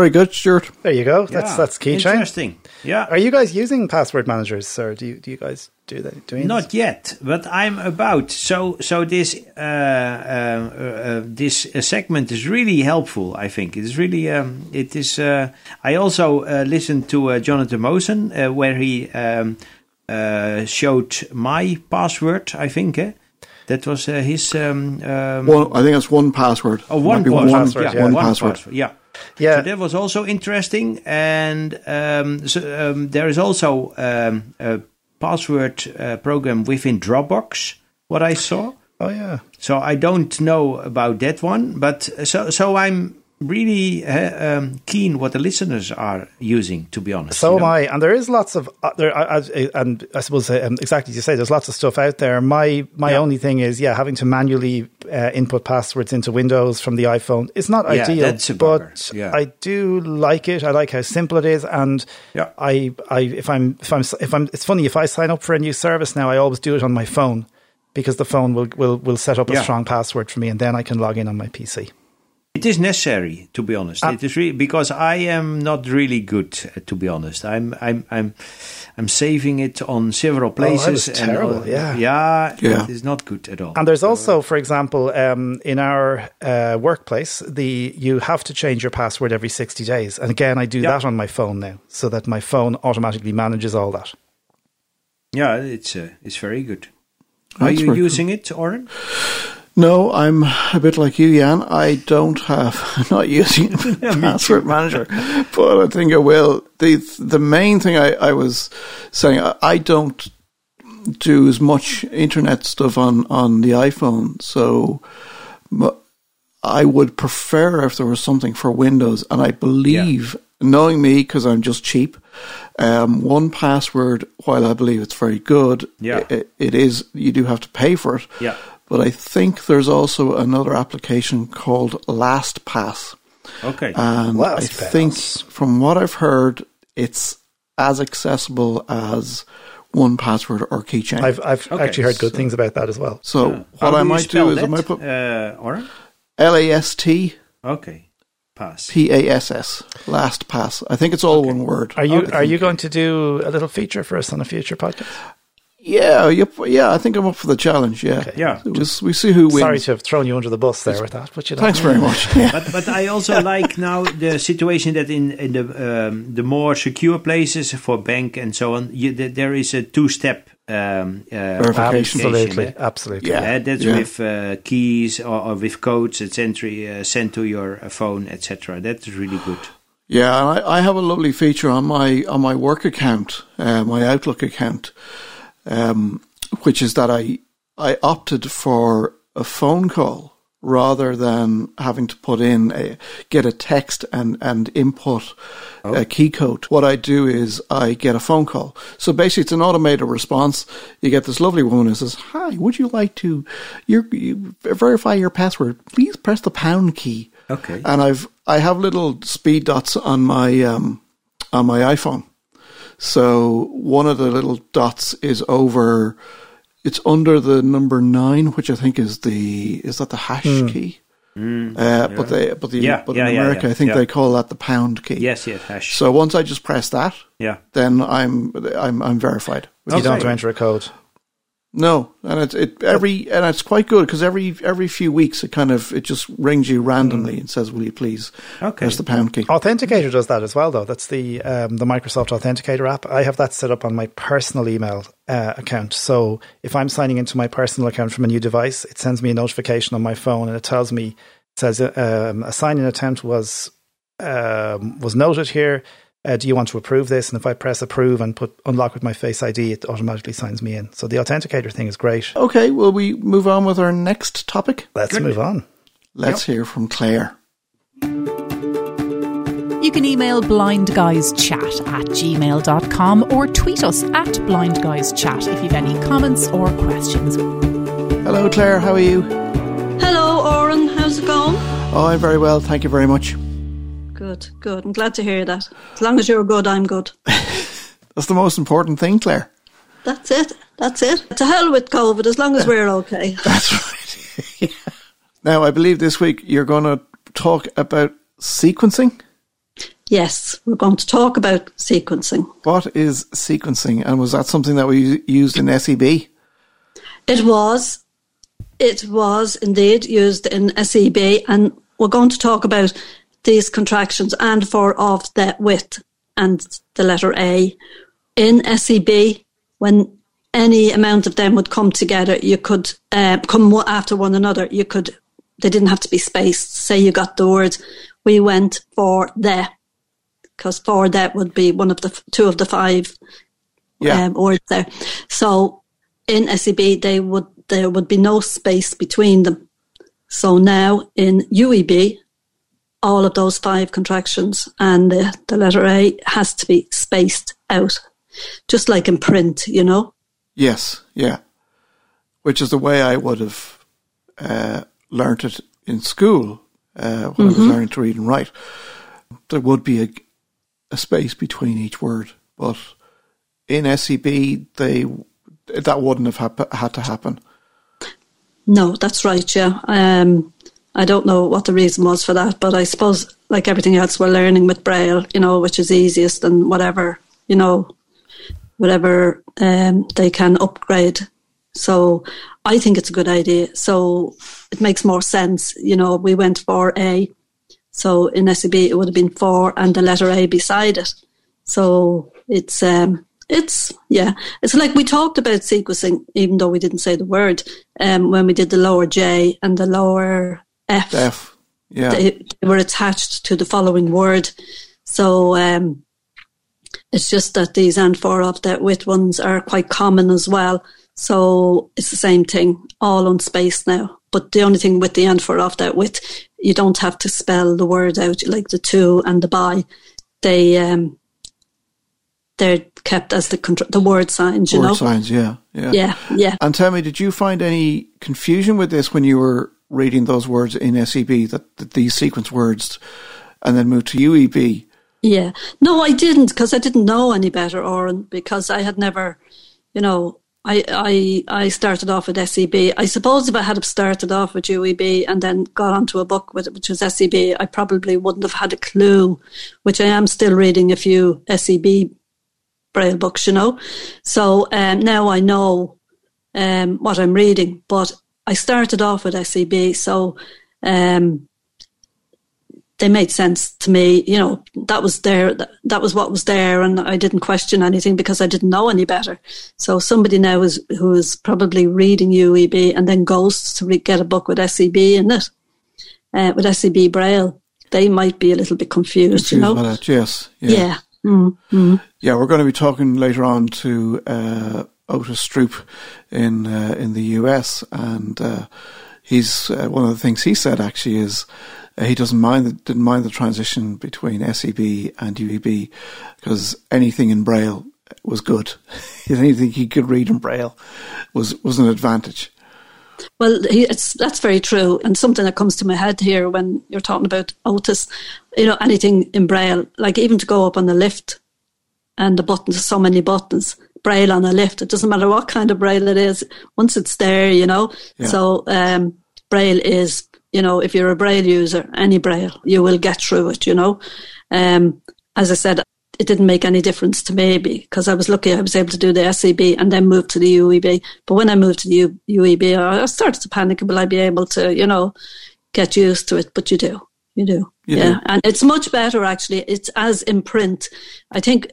[0.00, 0.70] Very good, Stuart.
[0.80, 1.26] There you go.
[1.26, 2.12] That's Yeah, that's Keychain.
[2.14, 2.58] Interesting.
[2.84, 3.04] Yeah.
[3.10, 6.26] Are you guys using password managers, or do you do you guys do that?
[6.26, 8.30] Doing Not yet, but I'm about.
[8.30, 13.36] So, so this uh, uh, uh, this uh, segment is really helpful.
[13.36, 14.30] I think it is really.
[14.30, 15.18] Um, it is.
[15.18, 15.52] Uh,
[15.84, 19.58] I also uh, listened to uh, Jonathan Mosen uh, where he um,
[20.08, 22.52] uh, showed my password.
[22.54, 22.96] I think.
[22.96, 23.12] Eh?
[23.66, 24.54] That was uh, his.
[24.54, 26.82] Um, um, One, I think it's one password.
[26.88, 27.50] Oh, one password.
[27.52, 28.02] password, yeah, yeah.
[28.02, 28.54] one one password.
[28.54, 28.74] password.
[28.74, 28.92] Yeah.
[29.38, 29.56] Yeah.
[29.56, 34.80] So that was also interesting, and um, so, um, there is also um, a
[35.18, 37.74] password uh, program within Dropbox.
[38.08, 38.72] What I saw.
[39.00, 39.38] Oh yeah.
[39.58, 45.18] So I don't know about that one, but so so I'm really uh, um, keen
[45.18, 46.86] what the listeners are using.
[46.92, 47.64] To be honest, So you am.
[47.64, 51.12] I, and there is lots of uh, there, I, I, and I suppose um, exactly
[51.12, 52.40] as you say, there's lots of stuff out there.
[52.40, 53.18] My my Yeah.
[53.18, 57.48] only thing is, yeah, having to manually uh, input passwords into Windows from the iPhone.
[57.54, 58.90] It's not Yeah, ideal, that's a bugger.
[58.90, 59.32] but Yeah.
[59.34, 60.62] I do like it.
[60.62, 62.50] I like how simple it is, and Yeah.
[62.58, 65.54] I, I, if I'm, if I'm, if I'm, it's funny if I sign up for
[65.54, 67.46] a new service now, I always do it on my phone
[67.94, 70.76] because the phone will will will set up a strong password for me, and then
[70.76, 71.90] I can log in on my PC.
[72.54, 74.04] It is necessary, to be honest.
[74.04, 74.12] Ah.
[74.12, 77.44] it is really because I am not really good, uh, to be honest.
[77.44, 78.34] I'm I'm I'm
[78.98, 80.88] I'm saving it on several places.
[80.88, 81.96] Oh, was and terrible, all- yeah.
[81.96, 82.82] yeah, Yeah.
[82.84, 83.72] It is not good at all.
[83.76, 88.82] And there's also, for example, um, in our uh, workplace, the you have to change
[88.82, 90.18] your password every 60 days.
[90.18, 90.90] And again, I do Yeah.
[90.90, 94.12] that on my phone now, so that my phone automatically manages all that.
[95.32, 96.88] yeah, it's uh, it's very good.
[97.60, 98.88] Are you very using it, Oren?
[99.80, 100.42] No, I'm
[100.74, 101.62] a bit like you, Jan.
[101.62, 105.06] I don't have, I'm not using a password manager,
[105.56, 106.62] but I think I will.
[106.78, 108.68] The the main thing I, I was
[109.10, 110.28] saying, I, I don't
[111.18, 115.00] do as much internet stuff on, on the iPhone, so
[116.62, 121.46] I would prefer if there was something for Windows, and I believe, knowing me, because
[121.46, 122.18] I'm just cheap,
[122.78, 126.24] um, one password, while I believe it's very good, Yeah.
[126.30, 128.26] i- it is, you do have to pay for it.
[128.40, 128.56] Yeah.
[128.90, 133.14] But I think there's also another application called LastPass.
[133.64, 133.92] Okay.
[133.94, 134.90] And I LastPass.
[134.90, 135.14] think,
[135.50, 136.64] from what I've heard,
[136.96, 137.38] it's
[137.78, 139.46] as accessible as
[139.92, 141.20] one password or keychain.
[141.22, 143.20] I've, I've Okay, actually heard good so- things about that as well.
[143.22, 145.88] so How what I might do is I might put uh, Oren.
[146.36, 148.10] L A S T Okay,
[148.56, 148.90] pass.
[148.90, 149.82] P A S S.
[150.06, 150.82] LastPass.
[150.90, 151.94] I think it's all one word.
[151.96, 154.76] Are you are you going to do a little feature for us on a future
[154.76, 155.06] podcast?
[155.82, 156.92] Yeah, yep, yeah.
[156.92, 158.04] I think I'm up for the challenge.
[158.04, 158.60] Yeah, Yeah.
[158.64, 159.60] We, we see who wins.
[159.60, 161.62] Sorry to have thrown you under the bus there with that, but you know.
[161.62, 162.36] Thanks very much.
[162.36, 162.50] Yeah.
[162.52, 166.74] but but I also like now the situation that in in the um, the more
[166.74, 171.24] secure places for bank and so on, you, th- there is a two step um,
[171.32, 172.20] uh, Verification.
[172.20, 172.72] Absolutely, eh?
[172.76, 173.30] absolutely.
[173.30, 173.54] Yeah.
[173.54, 173.96] Uh, that's yeah.
[173.96, 178.80] with uh, keys or, or with codes, etc., uh, sent to your uh, phone, etc.
[178.80, 179.58] That is really good.
[180.06, 184.04] Yeah, I, I have a lovely feature on my on my work account, uh, my
[184.06, 184.92] Outlook account,
[185.70, 186.20] um,
[186.62, 187.38] which is that I
[187.78, 192.98] I opted for a phone call rather than having to put in a
[193.30, 195.32] get a text and and input
[195.82, 196.64] a key code.
[196.66, 198.76] What I do is I get a phone call.
[198.98, 200.66] So basically, it's an automated response.
[201.00, 203.44] You get this lovely woman who says, "Hi, would you like to
[203.86, 205.82] your, you verify your password?
[205.86, 207.82] Please press the pound key." Okay.
[207.84, 211.00] and I've I have little speed dots on my um,
[211.52, 212.24] on my iPhone.
[213.00, 216.18] So one of the little dots is over.
[216.84, 221.00] It's under the number nine, which I think is the is that the hash key.
[221.34, 222.78] uh, But they but the.
[222.78, 223.96] Yeah, but yeah, in America, yeah, I think yeah.
[223.96, 225.14] they call that the pound key.
[225.14, 225.96] Yes, yes, hash.
[225.96, 227.56] So once I just press that, yeah.
[227.72, 229.68] then I'm I'm I'm verified.
[229.86, 230.88] You don't have to enter a code.
[231.72, 235.52] No, and it's it every and it's quite good because every every few weeks it
[235.52, 238.86] kind of it just rings you randomly and says, "Will you please Okay.
[238.86, 240.84] press the pound key?" Authenticator does that as well, though.
[240.84, 243.06] That's the um, the Microsoft Authenticator app.
[243.06, 245.92] I have that set up on my personal email uh, account.
[245.92, 249.30] So if I'm signing into my personal account from a new device, it sends me
[249.30, 251.14] a notification on my phone, and it tells me
[251.54, 253.70] it says um, a sign-in attempt was
[254.18, 255.84] um, was noted here.
[256.24, 257.30] Uh, do you want to approve this?
[257.30, 260.60] And if I press approve and put unlock with my Face ID, it automatically signs
[260.60, 260.92] me in.
[260.92, 262.32] So the Authenticator thing is great.
[262.36, 264.86] Okay, will we move on with our next topic?
[264.94, 265.64] Let's move on.
[266.14, 267.36] Let's hear from Claire.
[269.82, 276.48] You can email blindguyschat at gmail.com or tweet us at blindguyschat if you've any comments
[276.48, 277.36] or questions.
[277.36, 278.78] Hello, Claire.
[278.78, 279.22] How are you?
[279.22, 280.88] Hello, Oren.
[280.88, 281.56] How's it going?
[281.92, 282.60] Oh, I'm very well.
[282.60, 283.34] Thank you very much.
[284.30, 284.84] Good, good.
[284.84, 285.68] I'm glad to hear that.
[285.94, 287.10] As long as you're good, I'm good.
[287.24, 289.50] That's the most important thing, Claire.
[290.04, 290.52] That's it.
[290.78, 291.26] That's it.
[291.36, 293.36] To hell with COVID, as long as we're okay.
[293.44, 293.72] That's
[294.62, 294.72] right.
[295.42, 297.00] Now, I believe this week you're going to
[297.34, 299.20] talk about sequencing.
[300.08, 302.46] Yes, we're going to talk about sequencing.
[302.62, 306.02] What is sequencing, and was that something that we used in SEB?
[307.26, 308.04] It was,
[308.78, 312.92] it was indeed used in SEB, and we're going to talk about
[313.44, 316.02] these contractions and for of the with
[316.36, 317.76] and the letter A
[318.36, 319.42] in SEB
[319.78, 320.18] when
[320.52, 322.36] any amount of them would come together.
[322.36, 324.66] You could uh, come after one another.
[324.70, 325.16] You could.
[325.62, 326.74] They didn't have to be spaced.
[326.74, 327.76] Say you got the word.
[328.24, 329.68] We went for the,
[330.56, 333.14] because for that would be one of the two of the five
[334.00, 334.24] Yeah.
[334.24, 334.86] um, words there.
[335.28, 335.82] So
[336.26, 339.68] in SEB, they would there would be no space between them.
[340.28, 342.18] So now in UEB,
[343.02, 347.98] all of those five contractions and the, the letter A has to be spaced out,
[348.68, 350.14] just like in print, you know.
[350.54, 351.38] Yes, yeah.
[352.42, 353.84] Which is the way I would have
[354.38, 356.60] uh, learnt it in school
[356.96, 358.50] uh, when I was learning to read and write.
[359.48, 360.08] There would be a,
[360.90, 362.76] a space between each word, but
[363.68, 365.04] in SEB, they
[365.66, 367.38] that wouldn't have hap- had to happen.
[368.66, 369.54] No, that's right.
[369.54, 369.80] Yeah.
[369.84, 370.52] Um,
[370.94, 374.18] I don't know what the reason was for that, but I suppose, like everything else,
[374.18, 377.94] we're learning with Braille, you know, which is easiest and whatever, you know,
[378.76, 381.20] whatever um, they can upgrade.
[381.74, 382.24] So
[382.64, 383.74] I think it's a good idea.
[383.76, 384.34] So
[384.72, 385.76] it makes more sense.
[385.76, 387.30] You know, we went for A.
[387.92, 391.14] So in SEB, it would have been four and the letter A beside it.
[391.64, 396.98] So it's, um, it's, yeah, it's like we talked about sequencing, even though we didn't
[396.98, 397.62] say the word,
[398.00, 401.14] um, when we did the lower J and the lower F.
[401.14, 401.56] F,
[401.88, 404.50] yeah, They, they were attached to the following word.
[405.04, 406.04] So, um,
[407.12, 410.84] it's just that these and for of that wit ones are quite common as well.
[411.16, 414.18] So it's the same thing, all on space now.
[414.30, 417.28] But the only thing with the and for of that wit, you don't have to
[417.28, 419.84] spell the word out like the to and the by.
[420.42, 421.18] They um,
[422.58, 424.72] they're kept as the contr- the word signs.
[424.72, 426.56] You word know, signs, yeah, yeah, yeah, yeah.
[426.60, 430.48] And tell me, did you find any confusion with this when you were reading those
[430.48, 432.98] words in SEB that, that these sequence words
[433.62, 434.86] and then moved to UEB?
[435.22, 435.52] Yeah.
[435.80, 439.38] No, I didn't because I didn't know any better, Oren, because I had never,
[439.92, 442.92] you know, I, I, I started off with SEB.
[442.96, 446.52] I suppose if I had started off with UEB and then got onto a book
[446.52, 449.40] with which was SEB, I probably wouldn't have had a clue,
[449.82, 452.10] which I am still reading a few SEB
[452.92, 453.78] braille books, you know.
[454.22, 455.96] So um, now I know
[456.54, 458.12] um, what I'm reading, but
[458.50, 460.34] I started off with SEB, so
[460.82, 461.48] um,
[462.98, 464.24] they made sense to me.
[464.26, 465.54] You know, that was there.
[465.54, 468.88] That, that was what was there, and I didn't question anything because I didn't know
[468.88, 469.38] any better.
[469.76, 474.20] So somebody now is who is probably reading UEB and then goes to re- get
[474.20, 475.48] a book with SEB in it,
[476.34, 477.60] uh, with SEB Braille,
[477.92, 479.52] they might be a little bit confused.
[479.52, 480.70] you know, that, yes, yeah.
[480.76, 480.96] yeah.
[481.24, 485.84] Mm, Yeah, we're going to be talking later on to uh, Otis Stroop
[486.30, 488.66] in uh, in the US, and uh,
[489.22, 491.46] he's uh, one of the things he said actually is
[491.98, 494.78] uh, he doesn't mind the, didn't mind the transition between SEB
[495.18, 495.90] and UEB
[496.36, 497.84] because anything in Braille
[498.24, 498.74] was good.
[499.28, 500.76] anything he could read in Braille
[501.34, 502.52] was was an advantage.
[503.38, 507.00] Well, he, that's very true, and something that comes to my head here when you're
[507.00, 508.06] talking about Otis,
[508.56, 511.38] you know, anything in Braille, like even to go up on the lift,
[512.16, 514.82] and the buttons, so many buttons, Braille on a lift.
[514.82, 516.44] It doesn't matter what kind of Braille it is.
[516.76, 517.92] Once it's there, you know.
[518.18, 518.26] Yeah.
[518.26, 519.14] So um,
[519.50, 523.50] Braille is, you know, if you're a Braille user, any Braille, you will get through
[523.50, 523.66] it.
[523.66, 524.00] You know.
[524.50, 525.02] Um,
[525.36, 525.82] as I said,
[526.20, 528.98] it didn't make any difference to me because I was lucky I was able to
[528.98, 531.02] do the SEB and then move to the UEB.
[531.26, 533.80] But when I moved to the U- UEB, I started to panic.
[533.80, 535.14] Will I be able to, you know,
[535.72, 536.52] get used to it?
[536.54, 537.00] But you do,
[537.36, 538.12] you do, You yeah.
[538.12, 538.20] do.
[538.26, 539.60] And it's much better actually.
[539.60, 540.90] It's as in print.
[541.32, 541.70] I think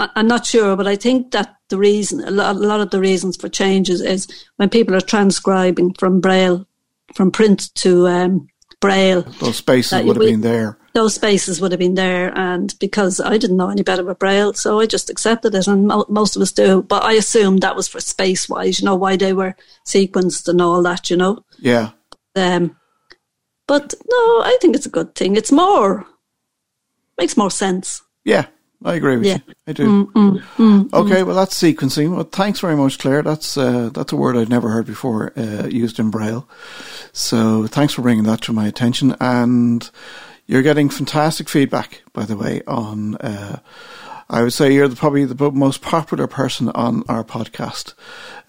[0.00, 3.00] I'm not sure, but I think that the reason, a lot, a lot of the
[3.00, 6.66] reasons for changes is when people are transcribing from Braille,
[7.14, 8.46] from print to um,
[8.80, 10.78] Braille Those spaces would have we- been there.
[10.94, 12.32] those spaces would have been there.
[12.38, 15.86] And because I didn't know any better with Braille, so I just accepted it, and
[15.88, 16.82] mo- most of us do.
[16.82, 19.56] But I assumed that was for space wise, you know, why they were
[19.86, 21.44] sequenced and all that, you know.
[21.58, 21.90] Yeah,
[22.36, 22.76] Um,
[23.66, 25.34] but no, I think it's a good thing.
[25.36, 26.06] It's more,
[27.18, 28.02] makes more sense.
[28.24, 28.46] yeah,
[28.84, 29.38] I agree with Yeah.
[29.46, 29.54] you.
[29.66, 30.90] I do.
[30.92, 32.14] okay, well that's sequencing.
[32.14, 33.22] Well, thanks very much, Claire.
[33.22, 36.46] That's uh, that's a word I'd never heard before uh, used in Braille.
[37.12, 39.16] So thanks for bringing that to my attention.
[39.20, 39.88] And
[40.46, 42.60] you're getting fantastic feedback, by the way.
[42.66, 43.60] On uh,
[44.28, 47.94] I would say you're the, probably the most popular person on our podcast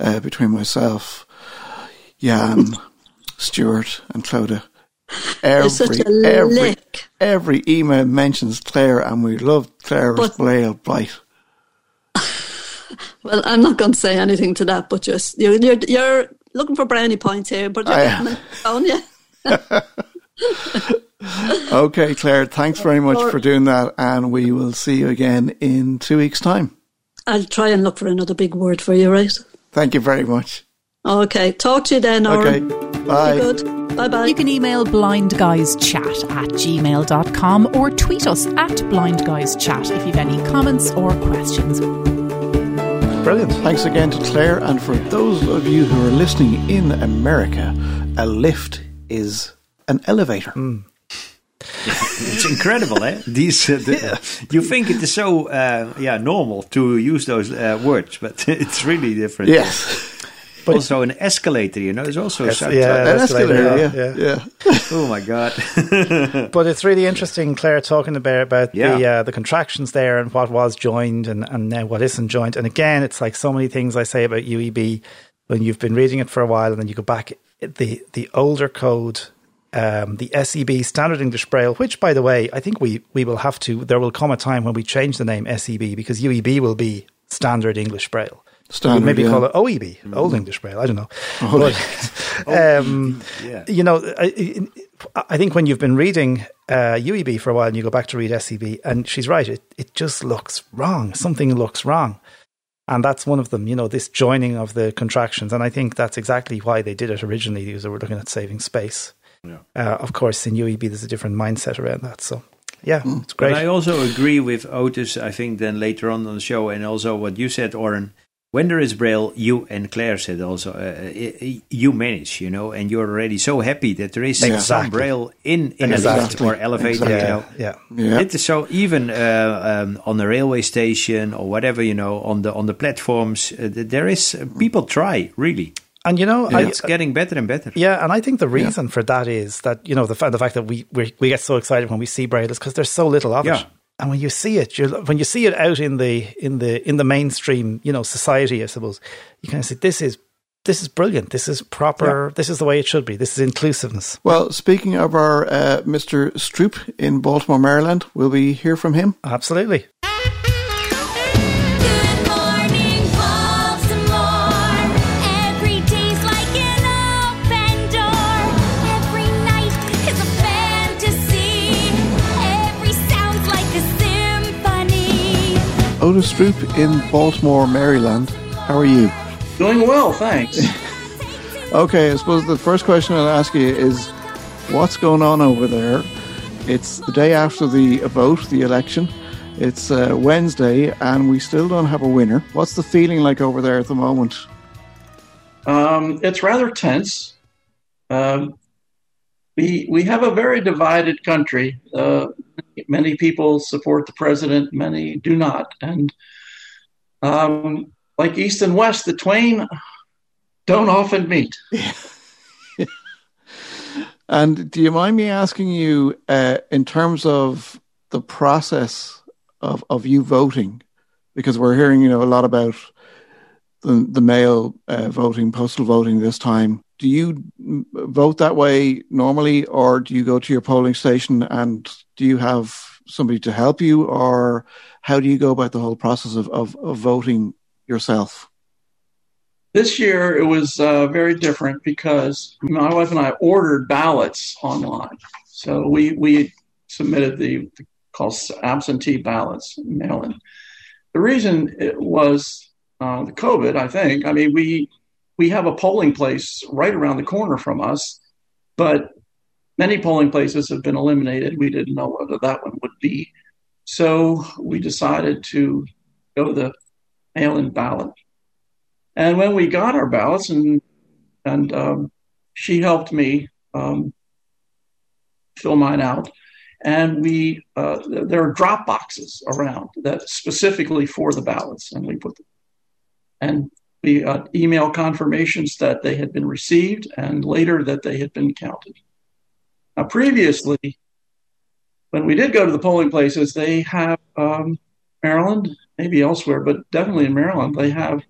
[0.02, 1.26] uh, between myself,
[2.20, 2.74] Jan,
[3.38, 4.64] Stuart, and Clodagh.
[5.44, 7.08] Every such a every lick.
[7.20, 11.16] every email mentions Claire, and we love Claire's But- Braille blight.
[13.24, 16.76] Well, I'm not going to say anything to that, but just you're you're, you're looking
[16.76, 18.34] for brownie points here, but you're I getting am.
[18.34, 19.02] it on you.
[21.72, 25.98] Okay, Claire, thanks very much for doing that, and we will see you again in
[25.98, 26.78] two weeks' time.
[27.26, 29.32] I'll try and look for another big word for you, right?
[29.72, 30.65] Thank you very much.
[31.06, 31.52] Okay.
[31.52, 32.60] Talk to you then, Okay.
[33.06, 33.38] Bye.
[33.38, 33.64] Good.
[33.96, 34.26] Bye bye.
[34.26, 40.92] You can email blindguyschat at gmail.com or tweet us at blindguyschat if you've any comments
[40.92, 41.80] or questions.
[43.24, 43.52] Brilliant.
[43.64, 44.58] Thanks again to Claire.
[44.60, 47.74] And for those of you who are listening in America,
[48.18, 49.54] a lift is
[49.88, 50.54] an elevator.
[51.88, 53.22] It's incredible, eh?
[53.28, 57.80] These, uh, the, you think it is so, uh, yeah, normal to use those uh,
[57.84, 59.52] words, but it's really different.
[59.52, 60.15] Yes.
[60.66, 63.02] But also an escalator, you know, is also Yes, such yeah.
[63.02, 64.46] An escalator, escalator, yeah, yeah.
[64.66, 64.80] yeah.
[64.92, 65.54] Oh my god!
[66.52, 70.50] But it's really interesting, Claire, talking about about the uh, the contractions there and what
[70.50, 72.56] was joined and, and now what isn't joined.
[72.56, 75.02] And again, it's like so many things I say about UEB
[75.48, 78.30] when you've been reading it for a while and then you go back the the
[78.34, 79.22] older code.
[79.74, 83.36] Um, the SEB Standard English Braille, which, by the way, I think we, we will
[83.36, 83.84] have to.
[83.84, 87.08] There will come a time when we change the name SEB because UEB will be
[87.28, 88.42] Standard English Braille.
[88.70, 89.30] Standard, maybe yeah.
[89.30, 90.80] call it OEB, Old English Braille.
[90.80, 91.08] I don't know.
[91.42, 91.60] Oh,
[92.46, 93.64] But, um, yeah.
[93.68, 94.68] you know, I,
[95.30, 98.08] I think when you've been reading uh, UEB for a while and you go back
[98.08, 101.14] to read SEB, and she's right, it, it just looks wrong.
[101.14, 102.20] Something looks wrong.
[102.88, 105.54] And that's one of them, you know, this joining of the contractions.
[105.54, 108.30] And I think that's exactly why they did it originally, because they were looking at
[108.30, 109.14] saving space.
[109.76, 112.20] Uh, of course, in UEB, there's a different mindset around that.
[112.20, 112.44] So,
[112.84, 113.54] yeah, it's But great.
[113.54, 115.18] I also agree with Otis.
[115.18, 118.14] I think then later on on the show, and also what you said, Oren.
[118.56, 122.50] When there is Braille, you and Claire said also, uh, i- i- you manage, you
[122.56, 126.22] know, and you're already so happy that there is some Braille in, in a Exactly.
[126.24, 127.44] lift or elevator, you yeah, know.
[127.66, 127.76] yeah.
[127.96, 128.22] Yeah.
[128.24, 132.42] It is so even uh, um, on the railway station or whatever you know on
[132.44, 133.52] the on the platforms.
[133.52, 134.24] Uh, th- there is
[134.58, 135.74] people try really.
[136.08, 137.72] And, you know, I, it's getting better and better.
[137.76, 140.38] Yeah, and I think the reason for that is that you know the fa- the
[140.38, 142.92] fact that we we, we get so excited when we see braille is because there's
[142.92, 143.60] so little of Yeah.
[143.62, 143.66] it,
[144.00, 146.88] and when you see it, you're, when you see it out in the in the
[146.88, 149.00] in the mainstream, you know, society, I suppose
[149.42, 150.18] you kind of say this is
[150.66, 153.40] this is brilliant, this is proper, this is the way it should be, this is
[153.40, 154.20] inclusiveness.
[154.24, 156.32] Well, speaking of our uh, Mr.
[156.34, 159.16] Stroop in Baltimore, Maryland, will we hear from him?
[159.24, 159.86] Absolutely.
[176.06, 178.30] Otis Stroop in Baltimore, Maryland.
[178.68, 179.10] How are you?
[179.58, 180.60] Doing well, thanks.
[181.72, 184.08] Okay, I suppose the first question I'll ask you is
[184.70, 186.04] what's going on over there?
[186.68, 189.10] It's the day after the vote, the election.
[189.58, 192.42] It's uh, Wednesday, and we still don't have a winner.
[192.54, 194.48] What's the feeling like over there at the moment?
[195.66, 197.34] Um, it's rather tense.
[198.10, 198.58] Um,
[199.58, 201.82] we we have a very divided country.
[201.94, 202.28] Uh,
[202.88, 206.14] many people support the president, many do not, and
[207.22, 209.68] um, like East and West, the twain
[210.68, 211.56] don't often meet.
[214.28, 219.22] And do you mind me asking you, uh, in terms of the process
[219.62, 220.82] of, of you voting,
[221.36, 222.76] because we're hearing, you know, a lot about
[223.82, 226.82] the, the mail uh, voting, postal voting this time.
[226.98, 231.90] Do you vote that way normally, or do you go to your polling station and
[232.16, 232.76] do you have
[233.08, 234.66] somebody to help you, or
[235.02, 237.54] how do you go about the whole process of, of, of voting
[237.86, 238.50] yourself?
[239.74, 245.18] This year it was uh, very different because my wife and I ordered ballots online.
[245.48, 246.54] So we we
[246.88, 250.36] submitted the, the called absentee ballots mail in.
[251.14, 254.26] The reason it was uh, the COVID, I think.
[254.26, 254.90] I mean, we
[255.38, 258.20] we have a polling place right around the corner from us,
[258.78, 259.10] but
[259.78, 261.58] many polling places have been eliminated.
[261.58, 263.32] We didn't know whether that one would be,
[263.84, 265.86] so we decided to
[266.38, 266.74] go the
[267.36, 268.12] mail-in ballot.
[269.16, 270.82] And when we got our ballots, and
[271.44, 272.12] and um,
[272.54, 274.14] she helped me um,
[275.58, 276.30] fill mine out,
[276.84, 282.16] and we uh, there are drop boxes around that specifically for the ballots, and we
[282.16, 282.46] put them,
[283.42, 283.72] and
[284.04, 288.54] we got email confirmations that they had been received, and later that they had been
[288.54, 288.96] counted.
[289.98, 290.98] Now, previously,
[292.12, 294.78] when we did go to the polling places, they have um,
[295.24, 298.24] Maryland, maybe elsewhere, but definitely in Maryland, they have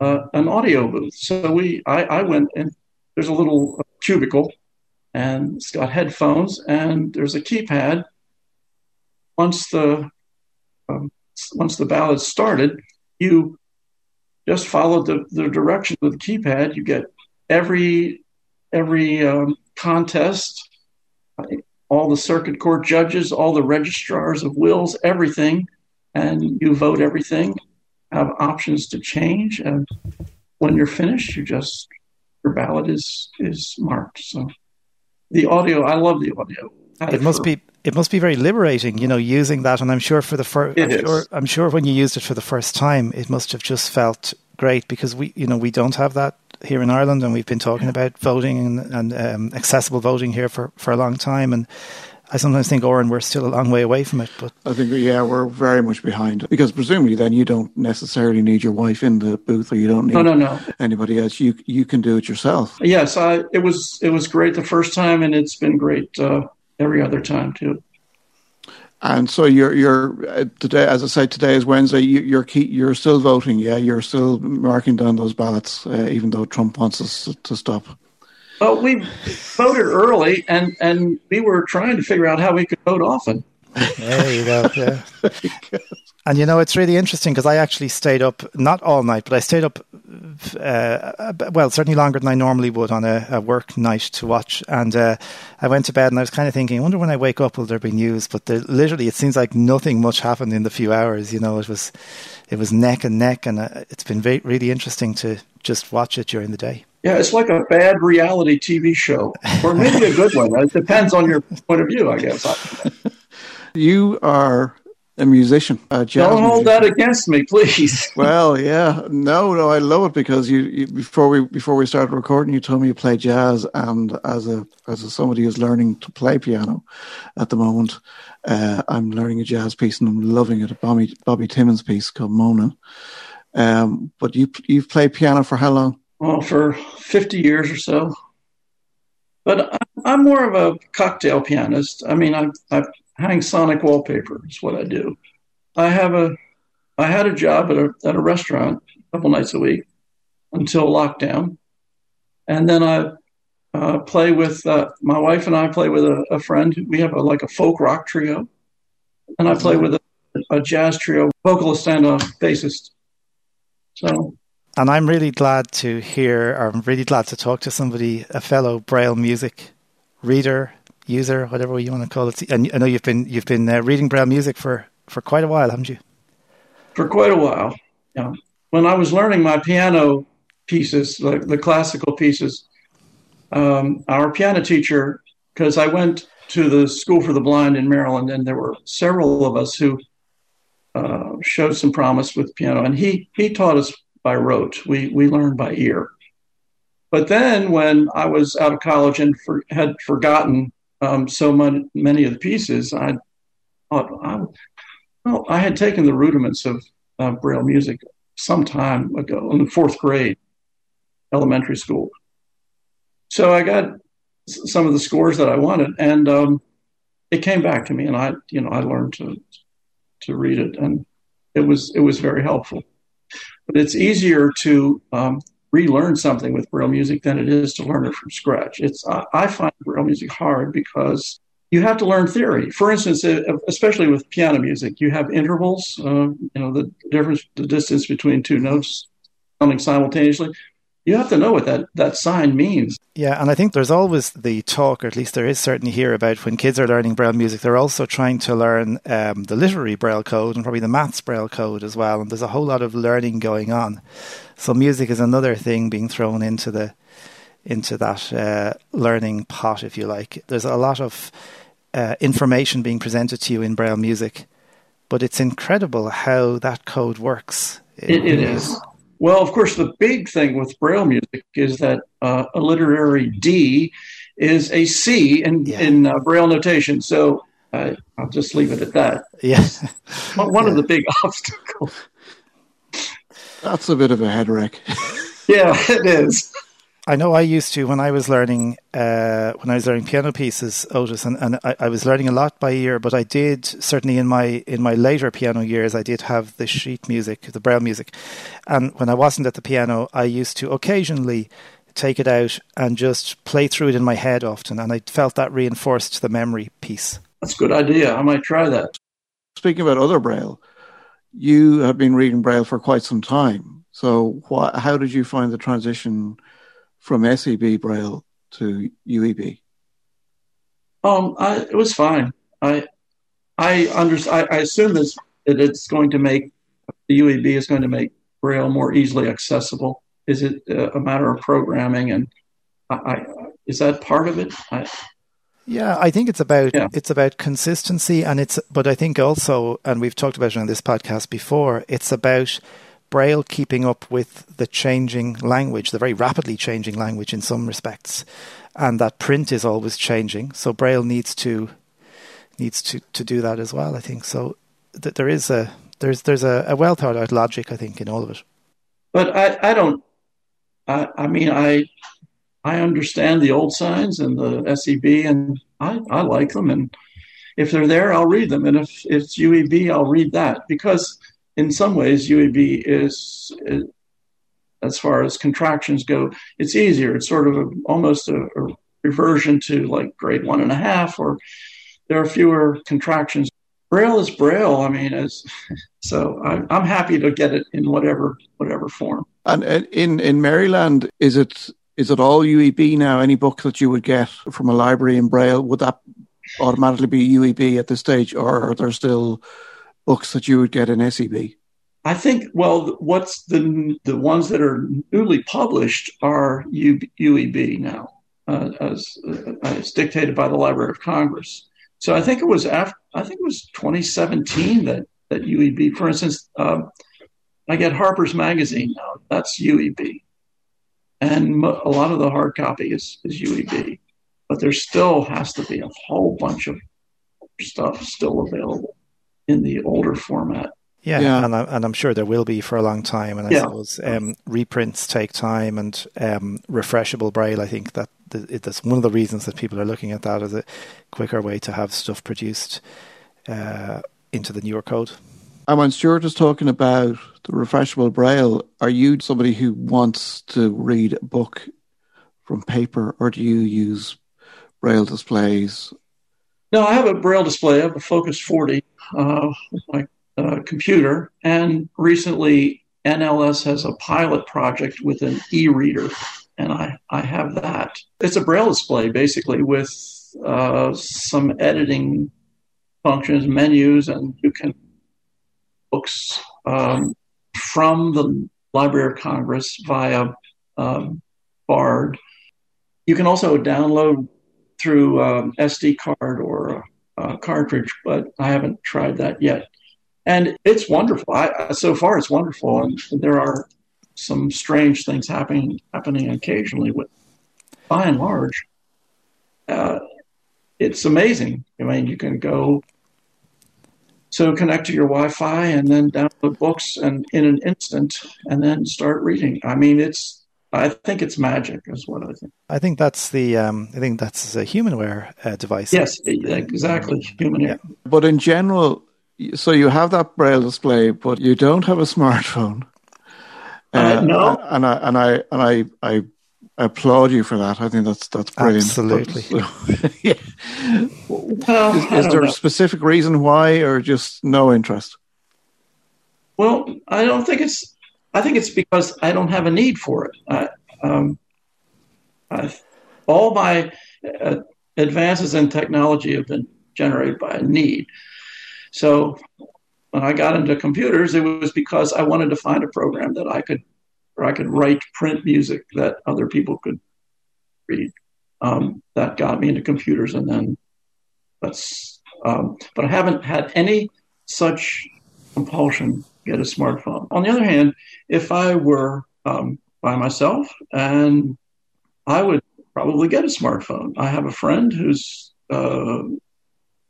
[0.00, 1.14] uh, an audio booth.
[1.14, 2.74] So we, I, I went and
[3.14, 4.52] there's a little cubicle,
[5.12, 8.04] and it's got headphones, and there's a keypad.
[9.38, 10.10] Once the
[10.88, 11.10] um,
[11.54, 12.80] once the ballot started,
[13.18, 13.58] you
[14.46, 16.76] just follow the, the direction of the keypad.
[16.76, 17.06] You get
[17.48, 18.22] every
[18.72, 20.68] every um, contest,
[21.88, 25.68] all the circuit court judges, all the registrars of wills, everything,
[26.14, 27.54] and you vote everything.
[28.12, 29.88] Have options to change, and
[30.58, 31.88] when you're finished, you just
[32.44, 34.20] your ballot is is marked.
[34.20, 34.48] So
[35.30, 36.70] the audio, I love the audio.
[37.00, 39.82] Had It must for- be it must be very liberating, you know, using that.
[39.82, 42.22] And I'm sure for the first, It I'm sure, I'm sure when you used it
[42.22, 45.70] for the first time, it must have just felt great because we, you know, we
[45.70, 49.50] don't have that here in Ireland, and we've been talking about voting and, and um,
[49.54, 51.52] accessible voting here for, for a long time.
[51.52, 51.66] And
[52.32, 54.90] I sometimes think, Oren, we're still a long way away from it, but I think,
[54.90, 59.18] yeah, we're very much behind because presumably then you don't necessarily need your wife in
[59.18, 60.58] the booth or you don't need No, no, no.
[60.80, 61.38] anybody else.
[61.38, 62.78] You you can do it yourself.
[62.80, 66.46] Yes, I it was it was great the first time, and it's been great uh,
[66.78, 67.82] every other time too.
[69.02, 72.00] And so you're you're uh, today, as I say, today is Wednesday.
[72.00, 73.58] You, you're key, you're still voting.
[73.58, 77.56] Yeah, you're still marking down those ballots, uh, even though Trump wants us to, to
[77.56, 77.86] stop.
[78.60, 79.04] Well, we
[79.56, 83.44] voted early, and and we were trying to figure out how we could vote often.
[83.98, 84.68] There you go.
[84.76, 85.78] Yeah.
[86.26, 89.34] and you know, it's really interesting because I actually stayed up, not all night, but
[89.34, 89.78] I stayed up,
[90.58, 94.62] uh, well, certainly longer than I normally would on a, a work night to watch.
[94.68, 95.16] And uh,
[95.60, 97.40] I went to bed and I was kind of thinking, I wonder when I wake
[97.40, 98.26] up, will there be news?
[98.26, 101.32] But there, literally, it seems like nothing much happened in the few hours.
[101.32, 101.92] You know, it was,
[102.50, 103.46] it was neck and neck.
[103.46, 106.84] And uh, it's been very, really interesting to just watch it during the day.
[107.02, 110.58] Yeah, it's like a bad reality TV show, or maybe a good one.
[110.58, 112.46] It depends on your point of view, I guess.
[113.74, 114.76] You are
[115.18, 116.82] a musician, a jazz Don't hold musician.
[116.82, 118.10] that against me, please.
[118.16, 122.14] Well, yeah, no, no, I love it because you, you before we before we started
[122.14, 125.96] recording, you told me you play jazz, and as a as a, somebody who's learning
[126.00, 126.84] to play piano
[127.36, 127.98] at the moment,
[128.44, 130.70] uh, I'm learning a jazz piece and I'm loving it.
[130.70, 132.76] A Bobby Bobby Timmons piece called Moanin'.
[133.54, 136.00] Um, but you you've played piano for how long?
[136.20, 138.14] Well, for 50 years or so.
[139.44, 142.02] But I'm more of a cocktail pianist.
[142.08, 142.84] I mean, I, I
[143.14, 145.16] hang sonic wallpaper is what I do.
[145.76, 146.36] I have a,
[146.98, 149.84] I had a job at a, at a restaurant a couple nights a week
[150.52, 151.56] until lockdown.
[152.46, 153.10] And then I
[153.72, 156.74] uh, play with, uh, my wife and I play with a, a friend.
[156.88, 158.48] We have a, like a folk rock trio.
[159.38, 160.00] And I play with a,
[160.50, 162.90] a jazz trio, vocalist and a bassist.
[163.94, 164.36] So
[164.76, 168.40] And I'm really glad to hear, or I'm really glad to talk to somebody, a
[168.40, 169.70] fellow Braille music
[170.22, 170.72] reader,
[171.06, 172.42] user, whatever you want to call it.
[172.50, 175.48] And I know you've been you've been uh, reading Braille music for for quite a
[175.48, 175.98] while, haven't you?
[176.94, 177.74] for quite a while.
[178.14, 178.32] Yeah.
[178.70, 180.26] When I was learning my piano
[180.66, 182.68] pieces, the, the classical pieces,
[183.52, 188.30] um, our piano teacher, because I went to the School for the Blind in Maryland,
[188.30, 190.00] and there were several of us who
[190.94, 193.92] uh, showed some promise with piano, and he he taught us
[194.22, 194.84] by rote.
[194.86, 196.10] We we learned by ear.
[197.10, 201.90] But then, when I was out of college and for, had forgotten um, so mon-
[201.94, 203.14] many of the pieces, I
[203.90, 204.40] thought, I,
[205.24, 206.84] well, I had taken the rudiments of
[207.18, 208.00] uh, Braille music
[208.36, 210.38] some time ago in the fourth grade,
[211.32, 212.10] elementary school.
[213.28, 213.92] So I got
[214.46, 216.62] some of the scores that I wanted, and um,
[217.30, 219.40] it came back to me, and I, you know, I learned to
[220.20, 221.04] to read it, and
[221.54, 222.82] it was it was very helpful.
[223.66, 225.40] But it's easier to um,
[225.74, 228.80] relearn something with Braille music than it is to learn it from scratch.
[228.80, 231.40] It's I, I find Braille music hard because
[231.72, 232.70] you have to learn theory.
[232.70, 235.82] For instance, uh, especially with piano music, you have intervals.
[235.98, 239.08] Uh, you know the difference, the distance between two notes
[239.60, 240.50] sounding simultaneously.
[241.06, 242.96] You have to know what that that sign means.
[243.14, 246.14] Yeah, and I think there's always the talk, or at least there is certainly here,
[246.14, 249.96] about when kids are learning Braille music, they're also trying to learn um, the literary
[249.96, 252.20] Braille code and probably the maths Braille code as well.
[252.20, 254.00] And there's a whole lot of learning going on.
[254.56, 256.94] So music is another thing being thrown into the
[257.64, 260.44] into that uh, learning pot, if you like.
[260.48, 261.32] There's a lot of
[261.94, 264.46] uh, information being presented to you in Braille music,
[265.08, 267.80] but it's incredible how that code works.
[267.96, 268.76] It, it is.
[269.18, 273.92] Well, of course, the big thing with Braille music is that uh, a literary D
[274.36, 275.80] is a C in, Yeah.
[275.80, 277.00] in uh, Braille notation.
[277.00, 279.24] So uh, I'll just leave it at that.
[279.42, 279.66] Yeah.
[280.34, 281.94] One one of the big obstacles.
[283.64, 284.80] That's a bit of a head wreck.
[285.46, 286.50] Yeah, it is.
[287.06, 290.32] I know I used to when I was learning uh, when I was learning piano
[290.32, 292.98] pieces, Otis, and, and I, I was learning a lot by ear.
[292.98, 296.66] But I did certainly in my in my later piano years, I did have the
[296.66, 298.14] sheet music, the braille music,
[298.66, 301.50] and when I wasn't at the piano, I used to occasionally
[301.94, 305.34] take it out and just play through it in my head often, and I felt
[305.34, 307.18] that reinforced the memory piece.
[307.42, 308.14] That's a good idea.
[308.14, 308.96] I might try that.
[309.56, 310.58] Speaking about other Braille,
[311.36, 313.84] you have been reading Braille for quite some time.
[313.92, 316.36] So, wha how did you find the transition
[316.98, 319.60] from SEB Braille to UEB?
[321.02, 322.32] Um, I, it was fine.
[322.62, 322.86] I,
[323.58, 325.16] I under, I, I assume this,
[325.46, 326.52] that it's going to make
[327.08, 330.02] the UEB is going to make Braille more easily accessible.
[330.26, 332.10] is it a matter of programming?
[332.12, 332.28] And
[332.88, 333.26] I, I,
[333.66, 334.52] is that part of it?
[334.70, 334.88] I,
[335.66, 336.88] Yeah, I think it's about Yeah.
[336.92, 340.66] it's about consistency, and it's but I think also, and we've talked about it on
[340.66, 341.84] this podcast before.
[341.88, 342.60] It's about
[343.10, 348.24] Braille keeping up with the changing language, the very rapidly changing language in some respects,
[348.76, 350.52] and that print is always changing.
[350.52, 351.70] So Braille needs to
[352.58, 353.96] needs to, to do that as well.
[353.96, 354.56] I think so.
[355.00, 358.08] Th- there is a there's there's a, a well thought out logic, I think, in
[358.08, 358.42] all of it.
[359.12, 360.02] but I, I don't.
[360.86, 361.84] I, I mean, I
[362.64, 366.70] I understand the old signs and the SEB, and I, I like them.
[366.70, 366.94] And
[367.56, 368.64] if they're there, I'll read them.
[368.64, 371.18] And if it's UEB, I'll read that because
[371.56, 373.52] in some ways UEB is,
[374.82, 377.14] as far as contractions go, it's easier.
[377.14, 381.18] It's sort of a, almost a, a reversion to like grade one and a half,
[381.18, 381.38] or
[382.08, 383.50] there are fewer contractions.
[383.90, 384.80] Braille is Braille.
[384.80, 385.44] I mean, as
[386.00, 389.26] so I'm, I'm happy to get it in whatever whatever form.
[389.44, 389.62] And
[389.92, 393.20] in in Maryland, is it is it all UEB now?
[393.20, 396.00] Any book that you would get from a library in Braille would that
[396.60, 399.42] automatically be UEB at this stage, or are there still
[400.04, 401.50] books that you would get in SEB?
[402.04, 408.10] I think well, what's the the ones that are newly published are UEB now,
[408.46, 411.66] uh, as uh, as dictated by the Library of Congress.
[411.98, 416.08] So I think it was after I think it was 2017 that that UEB, for
[416.08, 416.90] instance, um,
[417.70, 419.22] I get Harper's Magazine now.
[419.30, 420.20] That's UEB,
[421.24, 423.98] and a lot of the hard copy is is UEB,
[424.48, 426.76] but there still has to be a whole bunch of
[427.60, 428.96] stuff still available
[429.48, 430.70] in the older format.
[431.02, 431.44] Yeah, Yeah.
[431.44, 433.38] and I, and I'm sure there will be for a long time.
[433.38, 433.60] And I Yeah.
[433.64, 437.60] suppose um, reprints take time, and um, refreshable braille.
[437.60, 440.22] I think that th- it- that's one of the reasons that people are looking at
[440.22, 440.64] that as a
[441.10, 442.80] quicker way to have stuff produced
[443.48, 444.00] uh,
[444.32, 445.12] into the newer code.
[445.66, 450.74] And when Stuart is talking about the refreshable braille, are you somebody who wants to
[450.74, 451.66] read a book
[452.42, 454.18] from paper, or do you use
[454.82, 455.92] braille displays?
[456.70, 457.78] No, I have a braille display.
[457.78, 458.84] I have a Focus 40
[459.16, 459.52] uh,
[459.88, 460.06] my
[460.36, 466.08] uh, computer, and recently NLS has a pilot project with an e-reader,
[466.58, 467.98] and I I have that.
[468.20, 469.90] It's a braille display basically with
[470.44, 472.30] uh, some editing
[473.02, 474.74] functions, menus, and you can
[475.94, 477.14] books um,
[477.56, 480.30] from the Library of Congress via
[480.76, 481.22] um,
[481.68, 482.18] Bard.
[483.06, 484.28] You can also download
[484.80, 486.84] through um, SD card or
[487.40, 489.68] cartridge, but I haven't tried that yet.
[490.26, 491.32] And it's wonderful.
[491.32, 493.68] I, so far, it's wonderful, and there are
[494.16, 496.90] some strange things happening happening occasionally.
[496.90, 497.08] But
[497.88, 498.64] by and large,
[499.68, 500.00] uh,
[500.78, 501.64] it's amazing.
[501.80, 502.82] I mean, you can go
[504.34, 508.84] so connect to your Wi-Fi and then download books and in an instant, and then
[508.84, 509.60] start reading.
[509.62, 510.40] I mean, it's.
[510.72, 512.52] I think it's magic, is what I think.
[512.68, 515.92] I think that's the um, I think that's a humanware uh, device.
[515.92, 517.20] Yes, exactly.
[517.38, 517.76] Human Yeah.
[518.04, 519.04] But in general,
[519.54, 522.82] so you have that braille display, but you don't have a smartphone.
[523.92, 524.56] Uh, no.
[524.68, 526.22] and I and I and I I
[526.78, 527.80] applaud you for that.
[527.80, 528.84] I think that's that's brilliant.
[528.84, 529.42] Absolutely.
[529.50, 530.34] But- yeah.
[531.28, 532.48] Well, Is, is there know.
[532.48, 535.16] a specific reason why, or just no interest?
[536.56, 537.94] Well, I don't think it's.
[538.32, 540.32] I think it's because I don't have a need for it.
[540.48, 540.68] I,
[541.04, 541.38] um,
[542.50, 542.74] I,
[543.26, 543.92] all my
[544.40, 544.56] uh,
[544.96, 548.06] advances in technology have been generated by a need.
[548.90, 549.38] So
[550.10, 553.48] when I got into computers, it was because I wanted to find a program that
[553.48, 553.82] I could,
[554.34, 557.00] where I could write print music that other people could
[557.88, 558.10] read.
[558.60, 560.76] Um, that got me into computers, and then
[561.60, 562.20] that's.
[562.44, 564.10] Um, but I haven't had any
[564.46, 565.06] such
[565.54, 567.26] compulsion to get a smartphone.
[567.30, 567.94] On the other hand,
[568.28, 571.56] if I were um, by myself, and
[572.26, 572.62] I would
[572.92, 574.14] probably get a smartphone.
[574.16, 576.22] I have a friend who's uh,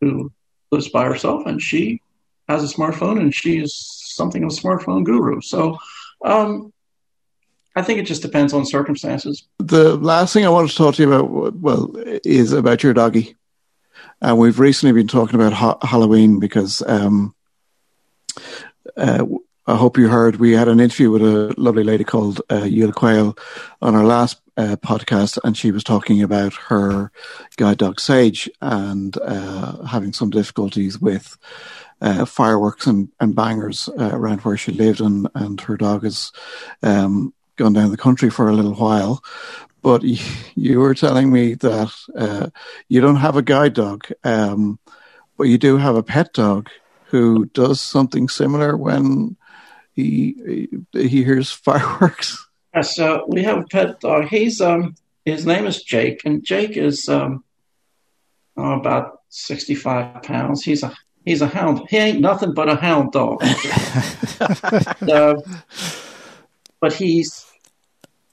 [0.00, 0.32] who
[0.70, 2.00] lives by herself, and she
[2.48, 3.74] has a smartphone, and she is
[4.14, 5.40] something of a smartphone guru.
[5.40, 5.78] So.
[6.24, 6.72] Um,
[7.76, 9.44] I think it just depends on circumstances.
[9.58, 11.92] The last thing I wanted to talk to you about, well,
[12.24, 13.36] is about your doggy.
[14.20, 17.34] And we've recently been talking about ha- Halloween because um,
[18.96, 19.26] uh,
[19.66, 22.94] I hope you heard we had an interview with a lovely lady called uh, Yul
[22.94, 23.36] Quayle
[23.82, 27.10] on our last uh, podcast, and she was talking about her
[27.56, 31.36] guide dog Sage and uh, having some difficulties with
[32.00, 36.30] uh, fireworks and, and bangers uh, around where she lived, and, and her dog is
[36.82, 39.22] um, gone down the country for a little while.
[39.82, 40.02] But
[40.54, 42.48] you were telling me that uh,
[42.88, 44.78] you don't have a guide dog, um,
[45.36, 46.70] but you do have a pet dog
[47.06, 49.36] who does something similar when
[49.92, 52.44] he he hears fireworks.
[52.74, 54.26] Yes, uh, we have a pet dog.
[54.26, 57.44] He's um, his name is Jake, and Jake is um,
[58.56, 60.64] oh, about sixty-five pounds.
[60.64, 60.92] He's a
[61.24, 61.86] he's a hound.
[61.88, 63.42] He ain't nothing but a hound dog.
[65.02, 65.36] uh,
[66.84, 67.46] but he's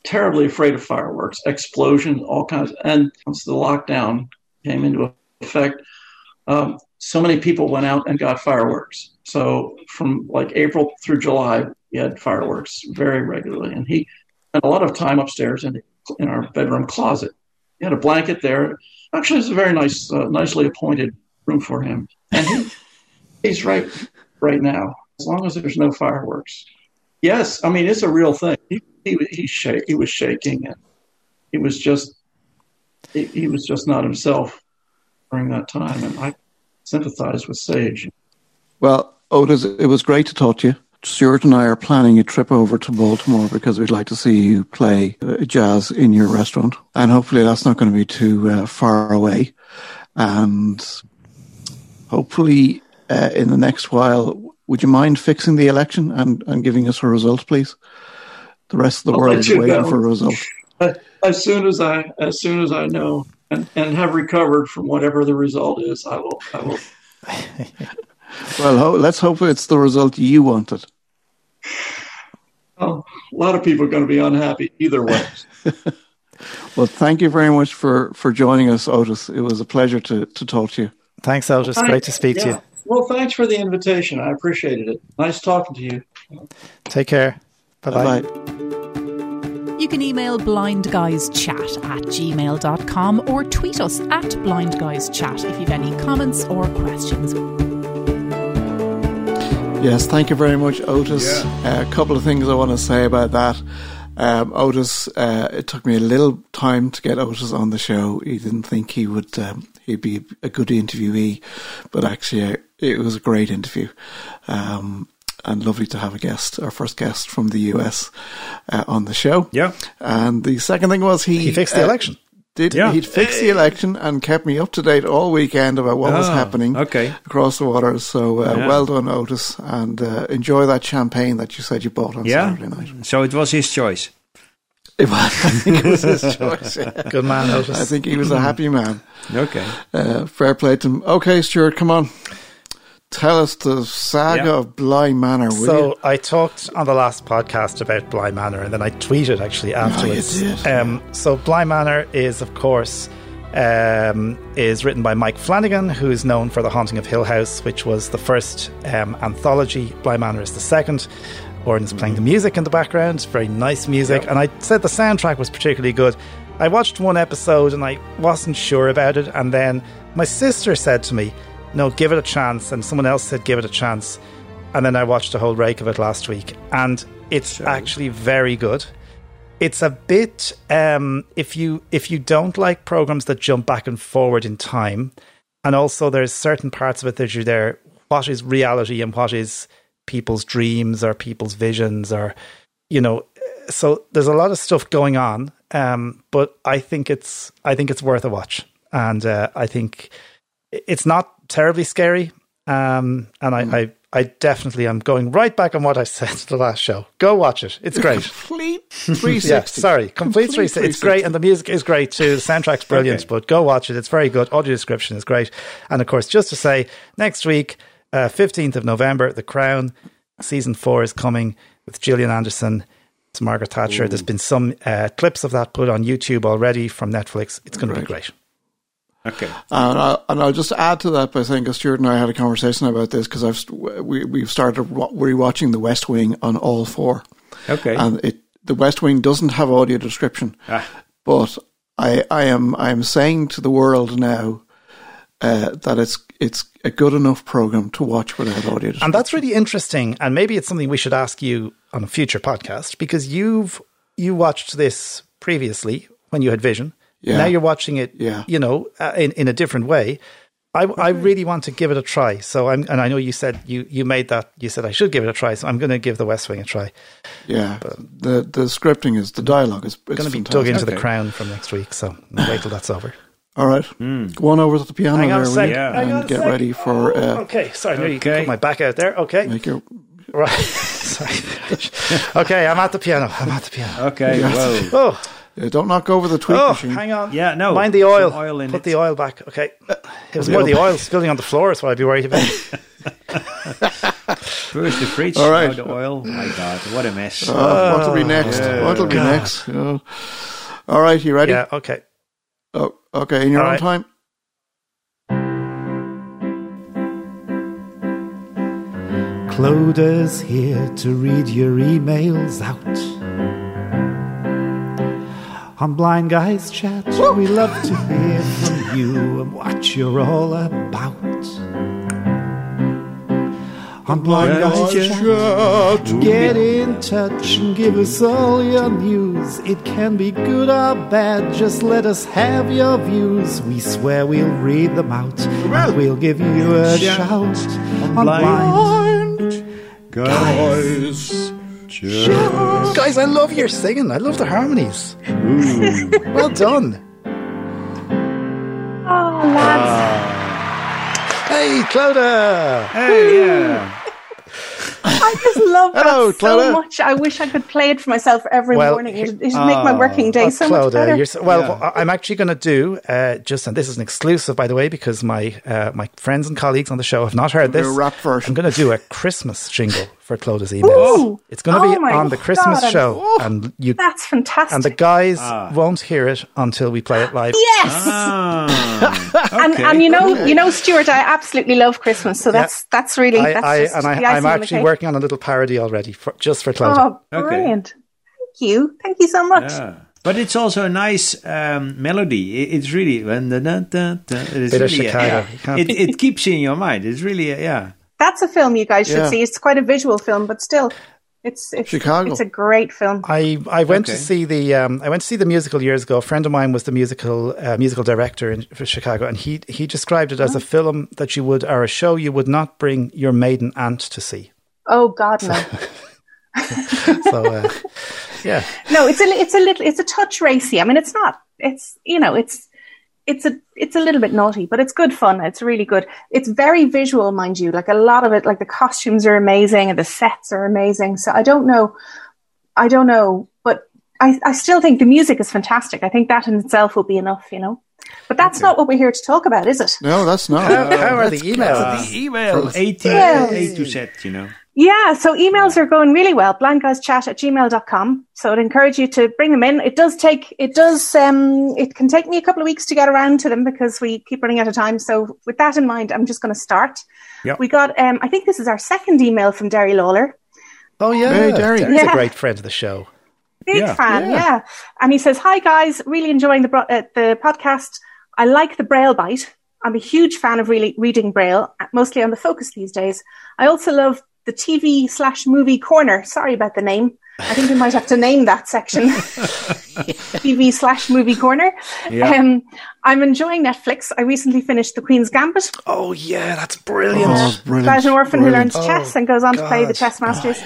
[0.04, 2.74] terribly afraid of fireworks, explosions, all kinds.
[2.84, 4.28] And once the lockdown
[4.66, 5.82] came into effect,
[6.47, 9.12] um, so many people went out and got fireworks.
[9.24, 14.06] So from like April through July, we had fireworks very regularly, and he
[14.49, 15.82] spent a lot of time upstairs in
[16.20, 17.32] in our bedroom closet.
[17.80, 18.78] He had a blanket there.
[19.14, 22.70] Actually, it's a very nice, uh, nicely appointed room for him, and he,
[23.43, 23.88] he's right
[24.41, 24.93] right now.
[25.22, 26.66] As long as there's no fireworks.
[27.22, 28.57] Yes, I mean it's a real thing.
[28.69, 29.49] He he he,
[29.88, 30.76] he was shaking, and
[31.51, 32.13] he was just
[33.13, 34.61] he, he was just not himself
[35.32, 36.36] during that time, and I
[36.84, 38.09] sympathize with Sage.
[38.80, 40.76] Well, Otis, it was great to talk to you.
[41.03, 44.39] Stuart and I are planning a trip over to Baltimore because we'd like to see
[44.39, 46.76] you play uh, jazz in your restaurant.
[46.93, 49.53] And hopefully that's not going to be too uh, far away.
[50.15, 51.01] And
[52.07, 56.88] hopefully uh, in the next while, would you mind fixing the election and, and giving
[56.88, 57.76] us a result, please?
[58.69, 59.89] The rest of the I'll world is waiting know.
[59.89, 60.36] for a result.
[61.24, 65.24] As soon as I as soon as I know and, and have recovered from whatever
[65.26, 66.80] the result is, I will I will
[68.57, 70.86] Well, ho- let's hope it's the result you wanted.
[72.80, 75.24] Oh, a lot of people are going to be unhappy either way.
[76.76, 79.30] Well, thank you very much for, for joining us, Otis.
[79.30, 80.91] It was a pleasure to, to talk to you.
[81.22, 81.78] Thanks, Otis.
[81.78, 82.61] Great to speak to you.
[82.86, 84.19] Well, thanks for the invitation.
[84.19, 85.01] I appreciated it.
[85.17, 86.03] Nice talking to you.
[86.86, 87.39] Take care.
[87.82, 88.21] Bye bye.
[88.21, 88.61] Bye.
[89.79, 96.43] You can email blindguyschat at gmail.com or tweet us at blindguyschat if you've any comments
[96.45, 97.34] or questions.
[99.84, 101.43] Yes, thank you very much, Otis.
[101.43, 103.59] Uh, a couple of things I want to say about that.
[104.17, 108.19] Um, Otis, uh, it took me a little time to get Otis on the show.
[108.19, 111.41] He didn't think he would, um, he'd be a good interviewee,
[111.91, 113.88] but actually, uh, it was a great interview.
[114.47, 115.07] Um,
[115.43, 118.11] and lovely to have a guest, our first guest from the US,
[118.71, 119.49] uh, on the show.
[119.51, 119.71] Yeah.
[119.99, 122.17] And the second thing was he, He fixed the uh, election.
[122.53, 122.91] Did Yeah.
[122.91, 126.29] he'd fixed the election and kept me up to date all weekend about what was
[126.29, 127.07] Oh, happening okay.
[127.25, 128.05] across the waters.
[128.05, 128.67] So uh, Yeah.
[128.67, 132.53] well done, Otis, and uh, enjoy that champagne that you said you bought on Yeah.
[132.55, 133.05] Saturday night.
[133.05, 134.09] So it was his choice.
[135.02, 136.78] It was, I think it was his choice.
[136.78, 137.04] yeah.
[137.10, 137.80] Good man, Otis.
[137.82, 139.02] I think he was a happy man.
[139.34, 139.66] Okay.
[139.93, 141.04] Uh, fair play to him.
[141.04, 142.10] Okay, Stuart, come on.
[143.10, 144.52] Tell us the saga Yeah.
[144.60, 145.95] of Bly Manor, will So you?
[146.04, 150.39] I talked on the last podcast about Bly Manor, and then I tweeted actually afterwards.
[150.39, 150.66] did.
[150.68, 153.10] Um, so Bly Manor is, of course,
[153.54, 157.60] um, is written by Mike Flanagan, who is known for The Haunting of Hill House,
[157.66, 159.93] which was the first um, anthology.
[160.04, 161.10] Bly Manor is the second.
[161.66, 165.38] Gordon's playing the music in the background, very nice music, and I said the soundtrack
[165.38, 166.16] was particularly good.
[166.59, 169.84] I watched one episode and I wasn't sure about it, and then
[170.16, 171.34] my sister said to me,
[171.74, 174.20] "No, give it a chance," and someone else said, "Give it a chance."
[174.74, 178.55] And then I watched a whole rake of it last week, and it's actually very
[178.55, 178.86] good.
[179.59, 183.99] It's a bit um, if you if you don't like programs that jump back and
[183.99, 185.12] forward in time,
[185.64, 187.80] and also there's certain parts of it that you're there.
[188.07, 189.68] What is reality and what is
[190.06, 192.34] people's dreams or people's visions or
[192.89, 193.26] you know
[193.70, 197.89] so there's a lot of stuff going on um, but i think it's i think
[197.89, 200.10] it's worth a watch and uh, i think
[200.72, 202.32] it's not terribly scary
[202.68, 206.58] um, and I, I i definitely am going right back on what i said the
[206.58, 209.49] last show go watch it it's great Complete 360.
[209.49, 210.82] yeah, sorry, complete, 360.
[210.89, 212.36] It's great, and the music is great too.
[212.36, 213.28] The soundtrack's brilliant, Okay.
[213.30, 213.95] but go watch it.
[213.95, 214.52] It's very good.
[214.52, 215.49] Audio description is great,
[215.89, 216.88] and of course, just to say,
[217.18, 217.78] next week,
[218.14, 219.93] uh, fifteenth of November, The Crown
[220.41, 221.55] season four is coming
[221.86, 222.84] with Gillian Anderson.
[223.30, 224.07] It's Margaret Thatcher.
[224.07, 227.62] There's been some uh, clips of that put on YouTube already from Netflix.
[227.66, 228.30] It's going to be great.
[229.26, 229.45] Okay.
[229.45, 232.28] And, I, and I'll just add to that by saying, because Stuart and I had
[232.28, 233.70] a conversation about this, because I've
[234.03, 237.24] we we've started wa- rewatching The West Wing on all four,
[237.70, 237.95] Okay.
[237.95, 240.89] and it The West Wing doesn't have audio description, Ah.
[241.24, 241.57] but
[241.99, 244.64] I I am I am saying to the world now
[245.42, 248.94] uh, that it's it's a good enough program to watch without audio.
[249.02, 250.16] And that's really interesting.
[250.20, 253.82] And maybe it's something we should ask you on a future podcast because you've
[254.18, 256.94] you watched this previously when you had Vision.
[257.22, 257.38] Yeah.
[257.38, 258.44] Now you're watching it, Yeah.
[258.48, 260.20] you know, uh, in in a different way.
[260.74, 262.39] I, I really want to give it a try.
[262.39, 264.54] So I'm, and I know you said you, you made that.
[264.58, 265.54] You said I should give it a try.
[265.56, 266.94] So I'm going to give The West Wing a try.
[267.46, 271.32] yeah, the the scripting is the dialogue is going to be dug into The Crown
[271.32, 271.94] from next week.
[271.94, 273.14] So wait till that's over.
[273.58, 275.74] All right, go on over to the piano Hang on there, a will you?
[275.74, 275.93] Yeah.
[275.93, 276.52] Hang on and a get second.
[276.52, 278.16] ready for uh, okay, sorry, okay.
[278.16, 278.39] Okay.
[278.41, 279.14] put my back out there.
[279.16, 279.82] Okay, make your
[280.34, 280.49] Right.
[281.12, 281.36] Sorry.
[282.43, 283.28] okay, I'm at the piano.
[283.30, 284.06] I'm at the piano.
[284.08, 284.89] Okay, whoa.
[284.93, 285.22] Oh,
[285.62, 286.91] Uh, don't knock over the tweet oh, machine.
[286.91, 287.34] hang on.
[287.34, 287.74] Yeah, no.
[287.74, 288.32] Mind the oil.
[288.34, 288.84] Oil in Put it.
[288.84, 289.45] the oil back.
[289.49, 289.72] Okay.
[290.34, 290.82] It was the more oil the back.
[290.84, 291.74] oil spilling on the floor.
[291.74, 292.41] Is what I'd be worried about.
[294.72, 295.68] First the fridge, All right.
[295.76, 296.24] now the oil.
[296.24, 297.49] My God, what a mess.
[297.49, 298.60] Uh, what'll be next?
[298.62, 299.68] What'll be next?
[299.68, 299.99] Uh,
[300.88, 301.52] all right, you ready?
[301.52, 301.66] yeah.
[301.74, 302.04] Okay.
[302.74, 303.80] Oh, okay, in your All own right.
[303.80, 304.05] time.
[309.49, 312.80] Clodagh's here to read your emails out.
[315.82, 317.05] On Blind Guys Chat,
[317.36, 321.30] we love to hear from you and what you're all about.
[324.12, 329.59] On Blind Guys Chat, get in touch and give us all your news.
[329.59, 333.62] It can be good or bad, just let us have your views.
[333.62, 335.39] We swear we'll read them out.
[335.39, 337.57] and We'll give you a shout
[338.18, 339.64] on Blind
[340.12, 341.53] Guys.
[342.93, 344.12] Guys, I love your singing.
[344.12, 345.16] I love the harmonies.
[346.36, 346.99] well done.
[349.07, 349.88] Oh, lads.
[349.88, 350.32] Ah.
[351.47, 352.88] Hey, Clodagh.
[352.88, 354.01] Hey, yeah.
[355.24, 356.99] I just love that Hello, so much.
[356.99, 359.15] I wish I could play it for myself every Well, morning.
[359.17, 361.15] It'd, it'd make my working day Oh, so much better.
[361.15, 364.01] you're so- well, what I'm actually going to do uh, just, and this is an
[364.01, 367.36] exclusive, by the way, because my uh, my friends and colleagues on the show have
[367.36, 367.86] not heard this.
[367.88, 368.49] A rap version.
[368.51, 371.17] I'm going to do a Christmas jingle for Claudia's emails.
[371.19, 371.39] Ooh.
[371.49, 374.25] It's going to be Oh my on the Christmas God, I'm- show, and you That's
[374.25, 374.73] fantastic.
[374.75, 375.39] and the guys
[375.75, 377.53] won't hear it until we play it live.
[377.57, 379.84] yes, Ah, and okay.
[379.84, 383.53] and you know, you know, Stuart, I absolutely love Christmas, so that's that's really I,
[383.53, 384.84] that's I, just and I, I'm actually cake.
[384.91, 387.19] working on a little parody already, for, just for Claudia.
[387.32, 387.47] Oh, Okay.
[387.55, 387.88] brilliant!
[387.93, 389.71] Thank you, thank you so much.
[389.71, 389.95] Yeah.
[390.23, 392.61] But it's also a nice um, melody.
[392.61, 395.45] It- It's really when the Bit of really, Chicago.
[395.67, 395.77] yeah.
[395.77, 397.05] It, it keeps in your mind.
[397.05, 397.91] It's really uh, yeah.
[398.24, 399.30] That's a film you guys should Yeah.
[399.34, 399.41] see.
[399.41, 400.88] It's quite a visual film, but still,
[401.43, 402.30] it's it's Chicago.
[402.32, 403.17] It's a great film.
[403.39, 406.17] I I went to see the um, I went to see the musical years ago.
[406.17, 409.51] A friend of mine was the musical uh, musical director in for Chicago, and he
[409.78, 412.78] he described it as a film that you would or a show you would not
[412.80, 414.51] bring your maiden aunt to see.
[414.86, 415.57] Oh God, no.
[417.32, 417.69] So uh,
[418.43, 420.80] yeah, No, it's a it's a little it's a touch racy.
[420.82, 421.39] I mean, it's not.
[421.59, 422.67] It's you know, it's
[423.32, 423.53] it's a
[423.84, 425.36] it's a little bit naughty, but it's good fun.
[425.49, 426.05] It's really good.
[426.38, 427.69] It's very visual, mind you.
[427.71, 431.17] Like a lot of it, like the costumes are amazing and the sets are amazing.
[431.17, 431.95] So I don't know,
[432.75, 433.77] I don't know, but
[434.19, 436.03] I I still think the music is fantastic.
[436.03, 437.75] I think that in itself will be enough, you know.
[438.27, 439.91] But that's not what we're here to talk about, is it?
[440.01, 440.63] No, that's not.
[440.71, 442.09] how, how are the Let's- emails?
[442.11, 443.09] The email A to
[443.53, 444.07] A to Z.
[444.23, 444.47] You know.
[444.74, 446.53] Yeah, so emails are going really well.
[446.53, 448.26] Blindguyschat at gmail.com.
[448.36, 449.82] So I'd encourage you to bring them in.
[449.82, 452.95] It does take, it does, um, it can take me a couple of weeks to
[452.95, 454.97] get around to them because we keep running out of time.
[454.97, 456.99] So with that in mind, I'm just going to start.
[457.43, 457.59] Yep.
[457.59, 460.38] We got, um, I think this is our second email from Derry Lawler.
[461.01, 461.80] Oh yeah, Hey, Derry.
[461.80, 463.07] Derry's a great friend of the show.
[463.65, 463.93] Big Yeah.
[463.95, 464.36] fan, Yeah.
[464.38, 464.61] yeah.
[465.01, 467.99] And he says, "Hi guys, really enjoying the bro- uh, the podcast.
[468.38, 469.53] I like the Braille bite.
[469.84, 473.24] I'm a huge fan of really reading Braille, mostly on the Focus these days.
[473.59, 476.24] I also love the TV slash movie corner.
[476.24, 477.18] Sorry about the name.
[477.39, 479.04] I think we might have to name that section.
[479.10, 481.74] TV slash movie corner.
[482.10, 482.30] Yeah.
[482.36, 482.64] Um,
[483.04, 484.12] I'm enjoying Netflix.
[484.18, 487.32] I recently finished The Queen's Gambit Oh yeah, that's brilliant.
[487.34, 487.88] Oh, brilliant.
[487.88, 488.74] about an orphan Brilliant.
[488.74, 490.62] who learns chess and goes on to play the chess masters.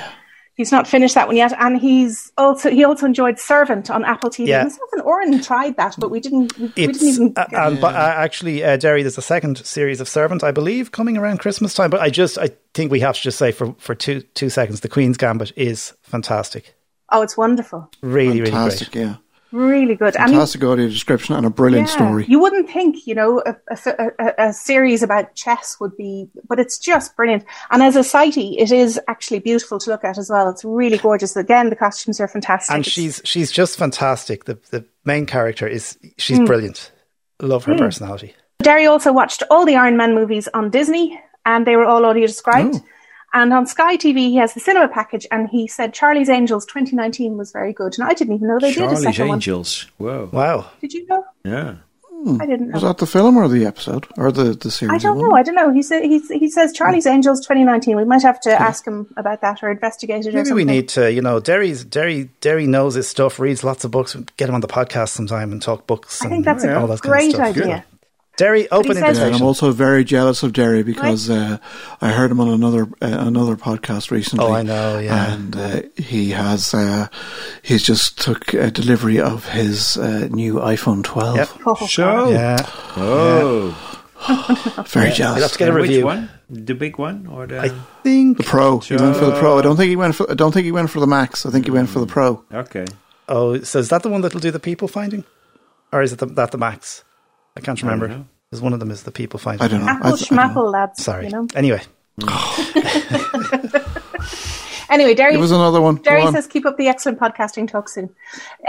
[0.58, 4.30] He's not finished that one yet, and he's also he also enjoyed Servant on Apple
[4.30, 4.48] TV.
[4.48, 4.64] Yeah.
[4.64, 6.58] Myself and Oren tried that, but we didn't.
[6.58, 7.34] We, we didn't even.
[7.36, 10.94] uh, and, but uh, actually, uh, Derry, there's a second series of Servant, I believe,
[10.94, 11.90] coming around Christmas time.
[11.90, 14.80] But I just, I think we have to just say for for two two seconds,
[14.80, 16.74] the Queen's Gambit is fantastic.
[17.12, 18.96] oh, it's wonderful, Really, really great.
[18.96, 19.16] yeah.
[19.56, 20.16] Really good.
[20.18, 22.26] I mean, Fantastic audio description and a brilliant yeah, story.
[22.28, 26.60] You wouldn't think, you know, a, a, a, a series about chess would be, but
[26.60, 27.46] it's just brilliant.
[27.72, 30.50] And as a sighty, it is actually beautiful to look at as well.
[30.50, 31.36] It's really gorgeous.
[31.36, 32.74] Again, the costumes are fantastic.
[32.74, 34.44] And It's- she's she's just fantastic.
[34.46, 36.46] The the main character is she's Hmm.
[36.46, 36.92] brilliant.
[37.42, 38.36] Love her personality.
[38.62, 42.26] Derry also watched all the Iron Man movies on Disney, and they were all audio
[42.28, 42.76] described.
[43.34, 47.38] And on Sky TV, he has the cinema package, and he said Charlie's Angels 2019
[47.38, 47.96] was very good.
[48.00, 49.88] And I didn't even know they did a Charlie's second Angels.
[49.98, 50.30] Whoa.
[50.32, 50.68] Wow.
[50.80, 51.26] Did you know?
[51.44, 51.76] Yeah.
[52.40, 52.74] I didn't know.
[52.74, 54.96] Was that the film or the episode or the the series?
[54.96, 55.26] I don't know.
[55.26, 55.34] them?
[55.36, 55.72] I don't know.
[55.72, 57.96] He said he, he says Charlie's Angels 2019.
[57.98, 60.30] We might have to ask him about that or investigate it.
[60.30, 60.56] or Maybe something.
[60.56, 64.16] we need to, you know, Derry's Derry Derry knows his stuff, reads lots of books.
[64.38, 66.20] Get him on the podcast sometime and talk books.
[66.24, 67.64] I and think that's a all that great kind of stuff.
[67.64, 67.86] idea.
[68.38, 69.36] Derry, open says- Yeah, and.
[69.36, 71.58] I'm also very jealous of Derry because uh,
[72.02, 74.46] I heard him on another uh, another podcast recently.
[74.46, 75.34] Oh, I know, yeah.
[75.34, 77.08] and uh, he has uh,
[77.62, 81.36] he's just took a delivery of his uh, new iPhone 12.
[81.38, 81.50] Yep.
[81.66, 82.30] Oh, So.
[82.32, 82.58] yeah.
[82.98, 83.82] Oh.
[84.88, 85.36] Very jealous.
[85.36, 86.06] We'll have to get a And which review.
[86.06, 86.30] one?
[86.50, 87.60] The big one or the?
[87.60, 87.70] I
[88.04, 88.38] think.
[88.38, 88.80] The Pro.
[88.80, 89.60] He went for the Pro.
[89.60, 90.30] I don't think he went for.
[90.30, 91.46] I don't think he went for the Max.
[91.46, 92.44] I think he went for the Pro.
[92.52, 92.86] okay.
[93.28, 95.24] Oh, so is that the one that'll do the people finding,
[95.92, 97.04] or is it the, that the Max?
[97.58, 98.08] I can't remember.
[98.08, 98.26] know.
[98.50, 99.62] Because one of them is the people find.
[99.62, 99.88] I don't know.
[99.88, 100.64] I, Apple th- I know.
[100.66, 101.04] lads.
[101.04, 101.26] Sorry.
[101.26, 101.48] You know?
[101.56, 101.82] Anyway,
[104.88, 105.96] Anyway, Derry, It was another one.
[105.96, 106.32] Go Derry on.
[106.32, 107.68] says, keep up the excellent podcasting.
[107.68, 108.06] Talk soon.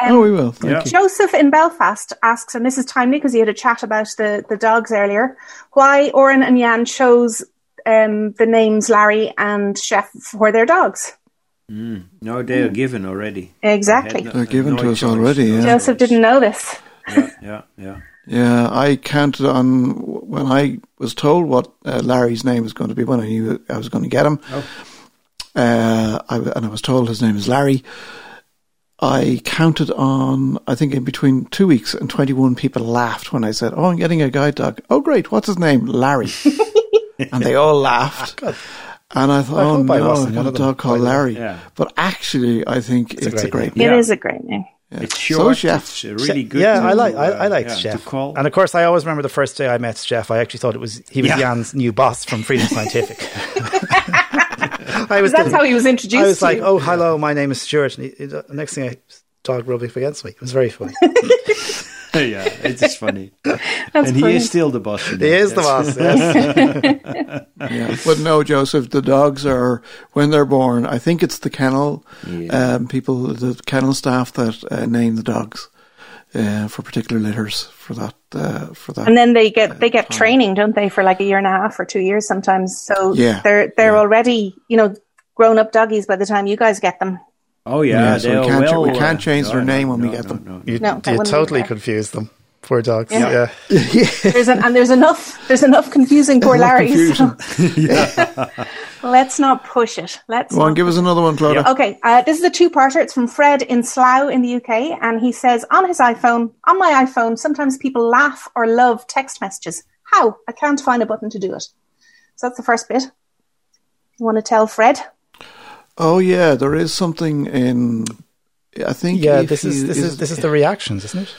[0.00, 0.50] Um, Oh, we will.
[0.50, 0.82] Thank Yeah.
[0.84, 0.90] you.
[0.90, 4.42] Joseph in Belfast asks, and this is timely because he had a chat about the,
[4.48, 5.36] the dogs earlier,
[5.74, 7.44] why Oren and Jan chose
[7.84, 11.12] um, the names Larry and Chef for their dogs.
[11.68, 13.52] No, they are given already.
[13.62, 14.22] Exactly.
[14.22, 15.60] No- They're given no to us already, yeah.
[15.62, 16.76] Joseph didn't know this.
[17.08, 18.00] Yeah, yeah, yeah.
[18.26, 19.92] Yeah, I counted on
[20.28, 23.64] when I was told what uh, Larry's name was going to be when I knew
[23.68, 24.40] I was going to get him.
[25.54, 27.82] Uh, I, and I was told his name is Larry.
[28.98, 33.50] I counted on, I think, in between two weeks and 21 people laughed when I
[33.52, 34.80] said, Oh, I'm getting a guide dog.
[34.90, 35.30] Oh, great.
[35.30, 35.86] What's his name?
[35.86, 36.28] Larry.
[37.32, 38.42] and they all laughed.
[38.42, 41.04] And I thought, I oh, hope I no, I got a dog called by the
[41.04, 41.10] way.
[41.10, 41.34] Larry.
[41.34, 41.60] Yeah.
[41.74, 43.86] But actually, I think it's, a a great great name.
[43.86, 43.88] name.
[43.88, 43.98] It Yeah.
[44.00, 44.64] is a great name.
[45.02, 45.52] It's So.
[45.52, 45.82] Chef.
[45.82, 46.60] It's really good.
[46.60, 48.34] yeah, I like I, uh, I liked yeah, Chef, call.
[48.36, 50.30] and of course, I always remember the first day I met Chef.
[50.30, 51.38] I actually thought it was he was Yeah.
[51.38, 53.18] Jan's new boss from Freedom Scientific.
[55.08, 56.64] I was That's thinking- how he was introduced I was to like, you.
[56.64, 58.96] "Oh, hello, my name is Stuart." And he, he- the next thing, I
[59.44, 60.32] dog rubbing up against me.
[60.32, 60.94] It was very funny.
[62.30, 63.32] yeah, it is funny.
[63.44, 65.10] That's and he is still the boss.
[65.10, 65.26] you know.
[65.26, 65.96] he is the boss.
[65.96, 67.46] Yes.
[67.70, 67.96] Yeah.
[68.04, 72.04] But no, Joseph, the dogs are, when they're born, I think it's the kennel
[72.50, 75.68] um, people, the kennel staff that uh, name the dogs
[76.34, 78.14] uh, for particular litters for that.
[78.32, 79.08] Uh, for that.
[79.08, 81.50] And then they get they get training, don't they, for like a year and a
[81.50, 82.78] half or two years sometimes.
[82.78, 83.40] So Yeah.
[83.42, 84.00] they're they're Yeah.
[84.00, 84.94] already you know
[85.34, 87.18] grown up doggies by the time you guys get them.
[87.66, 90.02] Oh yeah, Yeah, so we can't well, we can't uh, change their name no, when
[90.02, 90.44] we get no, them.
[90.44, 90.62] no, no.
[90.64, 92.30] You, No, you totally confuse them.
[92.62, 93.12] Poor dogs.
[93.12, 93.50] Yeah.
[93.68, 94.08] Yeah.
[94.22, 96.88] There's an, and there's enough there's enough confusing poor Larry.
[96.88, 97.36] Confusion.
[99.04, 100.20] Let's not push it.
[100.26, 101.62] Let's Go on, give us another one, Claudia.
[101.68, 102.96] Okay, uh, this is a two-parter.
[102.96, 106.76] It's from Fred in Slough in the UK, and he says on his iPhone, on
[106.76, 109.84] my iPhone, sometimes people laugh or love text messages.
[110.02, 110.36] How?
[110.48, 111.68] I can't find a button to do it.
[112.34, 113.04] So that's the first bit.
[114.18, 114.98] You want to tell Fred?
[115.98, 118.04] Oh yeah, there is something in.
[118.86, 119.22] I think.
[119.22, 121.34] Yeah, this is you- this is this is the reactions, isn't it?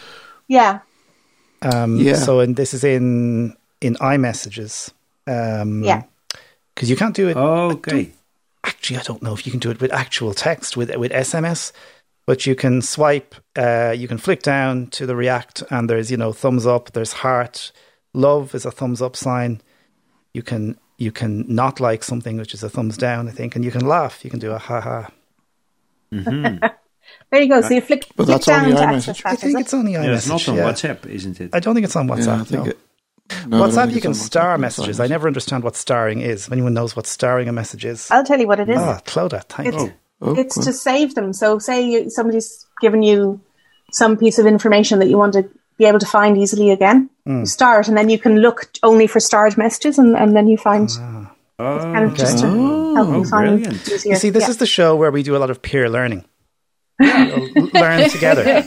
[0.48, 0.80] Yeah.
[1.62, 2.16] Um, Yeah.
[2.16, 4.92] So, and this is in in iMessages.
[5.28, 6.04] Um, Yeah.
[6.74, 7.38] Because you can't do it.
[7.38, 8.12] Okay.
[8.64, 11.72] Actually, I don't know if you can do it with actual text with with SMS,
[12.26, 13.36] but you can swipe.
[13.56, 16.92] Uh, you can flick down to the react, and there's you know thumbs up.
[16.94, 17.72] There's heart.
[18.14, 19.62] Love is a thumbs up sign.
[20.34, 23.64] You can you can not like something, which is a thumbs down, I think, and
[23.64, 24.24] you can laugh.
[24.26, 25.10] You can do a ha ha.
[27.32, 27.62] There you go.
[27.62, 29.22] So you flick, But flick that's down only to iMessage.
[29.26, 29.78] I think is it's it?
[29.78, 30.64] only Yeah, it's not on yeah.
[30.72, 31.50] WhatsApp, isn't it?
[31.54, 32.42] I don't think it's on Yeah, WhatsApp.
[32.42, 32.72] I think no.
[32.72, 32.80] it.
[33.48, 34.90] No, WhatsApp, you can star WhatsApp, messages.
[34.92, 36.48] it's I never understand what starring is.
[36.48, 38.78] If anyone knows what starring a message is, I'll tell you what it is.
[38.78, 39.94] ah, Clodagh, thank It's, you.
[40.22, 40.66] Oh, it's well.
[40.66, 41.32] to save them.
[41.34, 43.40] So say you, somebody's given you
[43.94, 47.10] some piece of information that you want to be able to find easily again.
[47.26, 47.40] Hmm.
[47.42, 50.48] You star it, and then you can look only for starred messages, and, and then
[50.48, 50.90] you find
[51.60, 52.46] Oh, kind of just to
[52.96, 53.88] help you Oh, find brilliant.
[53.90, 54.14] easier.
[54.14, 54.50] You see, this Yeah.
[54.50, 56.24] is the show where we do a lot of peer learning.
[57.00, 58.64] We'll learn together.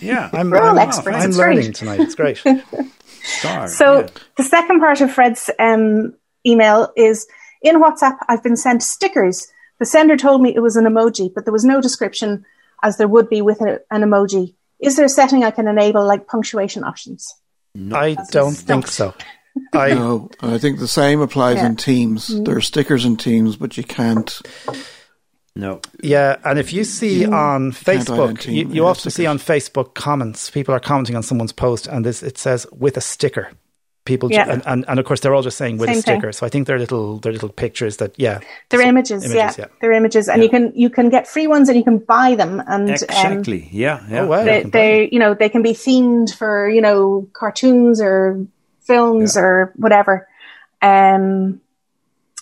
[0.00, 0.30] yeah.
[0.32, 1.16] I'm, We're all I'm- experts.
[1.24, 1.74] I'm learning great.
[1.74, 2.00] tonight.
[2.00, 2.38] It's great.
[3.22, 3.68] Star.
[3.68, 4.06] So yeah.
[4.36, 6.14] the second part of Fred's um,
[6.46, 7.26] email is
[7.62, 8.16] in WhatsApp.
[8.28, 9.48] I've been sent stickers.
[9.80, 12.44] The sender told me it was an emoji, but there was no description
[12.82, 14.54] as there would be with a, an emoji.
[14.80, 17.32] Is there a setting I can enable like punctuation options?
[17.92, 19.14] I don't think so.
[19.72, 21.66] I No, I think the same applies Yeah.
[21.66, 22.28] in Teams.
[22.28, 22.44] Mm-hmm.
[22.44, 24.40] There are stickers in Teams, but you can't.
[25.54, 25.80] no.
[26.02, 29.38] yeah, and if you see on Can't Facebook, identity you, you the often see on
[29.38, 33.52] Facebook comments, people are commenting on someone's post, and this it says with a sticker.
[34.04, 34.44] People, Yeah.
[34.52, 36.20] and, and, and of course, they're all just saying with a Same thing.
[36.20, 36.32] sticker.
[36.32, 39.64] So I think they're little, they're little pictures that, yeah, They're So- images, images, yeah.
[39.64, 39.64] yeah.
[39.80, 42.60] They're images, and you can you can get free ones and you can buy them,
[42.66, 43.68] and um, Exactly.
[43.72, 44.00] yeah.
[44.10, 44.20] Yeah.
[44.22, 44.44] Oh, wow.
[44.44, 48.44] they, can they you know they can be themed for you know cartoons or
[48.82, 50.28] films or whatever.
[50.82, 51.60] Um,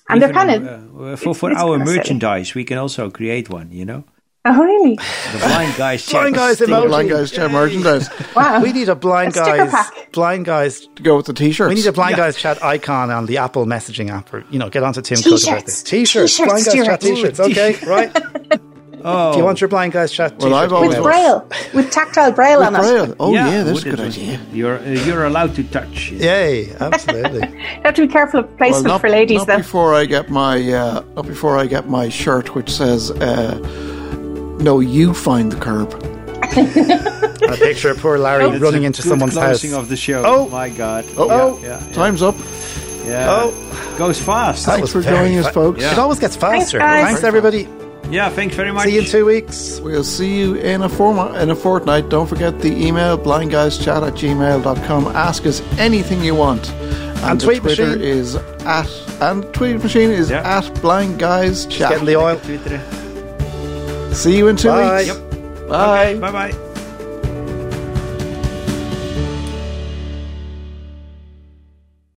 [0.08, 1.96] and they're kind of uh, for for our kinda silly.
[1.98, 3.70] merchandise, we can also create one.
[3.70, 4.04] You know,
[4.44, 6.08] oh really the blind guys.
[6.10, 6.72] Blind guys sticker.
[6.72, 6.88] emoji.
[6.88, 10.12] Blind guys chat merchandise wow We need a blind A guys, pack.
[10.12, 10.86] blind guys.
[10.96, 11.68] to go with the T-shirts.
[11.68, 14.68] We need a blind guys chat icon on the Apple messaging app, or you know,
[14.68, 15.82] get onto Tim Cook about this.
[15.82, 17.40] T-shirts, T-shirts, blind guys chat T-shirts.
[17.40, 18.10] Okay, right.
[19.04, 20.38] Oh, Do you want your blind guys chat?
[20.38, 22.78] Well, I've always with braille with tactile braille With on it.
[22.78, 23.16] Braille.
[23.18, 24.40] Oh yeah, that's a good idea.
[24.52, 26.12] You're uh, you're allowed to touch.
[26.12, 26.20] it.
[26.22, 26.72] Yay!
[26.78, 27.40] Absolutely.
[27.50, 29.56] You have to be careful of Well, placement not, for ladies not though.
[29.56, 33.58] before I get my uh, not before I get my shirt which says uh,
[34.60, 35.92] "No, you find the curb."
[36.52, 39.64] a picture of poor Larry It's running into someone's house.
[39.72, 40.22] of the show.
[40.24, 40.48] Oh.
[40.48, 41.04] my God!
[41.16, 41.58] Oh, Oh.
[41.62, 42.34] yeah, yeah, Time's up.
[43.06, 43.26] yeah.
[43.30, 43.94] Oh.
[43.98, 44.66] goes fast.
[44.66, 45.82] Thanks for joining us, fa- folks.
[45.82, 46.78] It always gets faster.
[46.78, 47.04] guys.
[47.06, 47.68] Thanks, everybody.
[48.10, 48.84] Yeah, thanks very much.
[48.84, 49.80] See you in two weeks.
[49.80, 52.10] We'll see you in a forma- in a fortnight.
[52.10, 55.06] Don't forget the email blindguyschat at gmail.com.
[55.08, 56.70] Ask us anything you want.
[57.24, 58.02] And the Tweet Twitter Machine.
[58.02, 58.34] is
[58.66, 58.90] at
[59.20, 60.58] and tweet machine is Yeah.
[60.58, 61.90] at blind guys chat.
[61.90, 62.36] Getting the oil.
[64.12, 65.04] See you in two Bye.
[65.04, 65.14] weeks.
[65.68, 66.18] Bye.
[66.18, 66.71] Bye bye.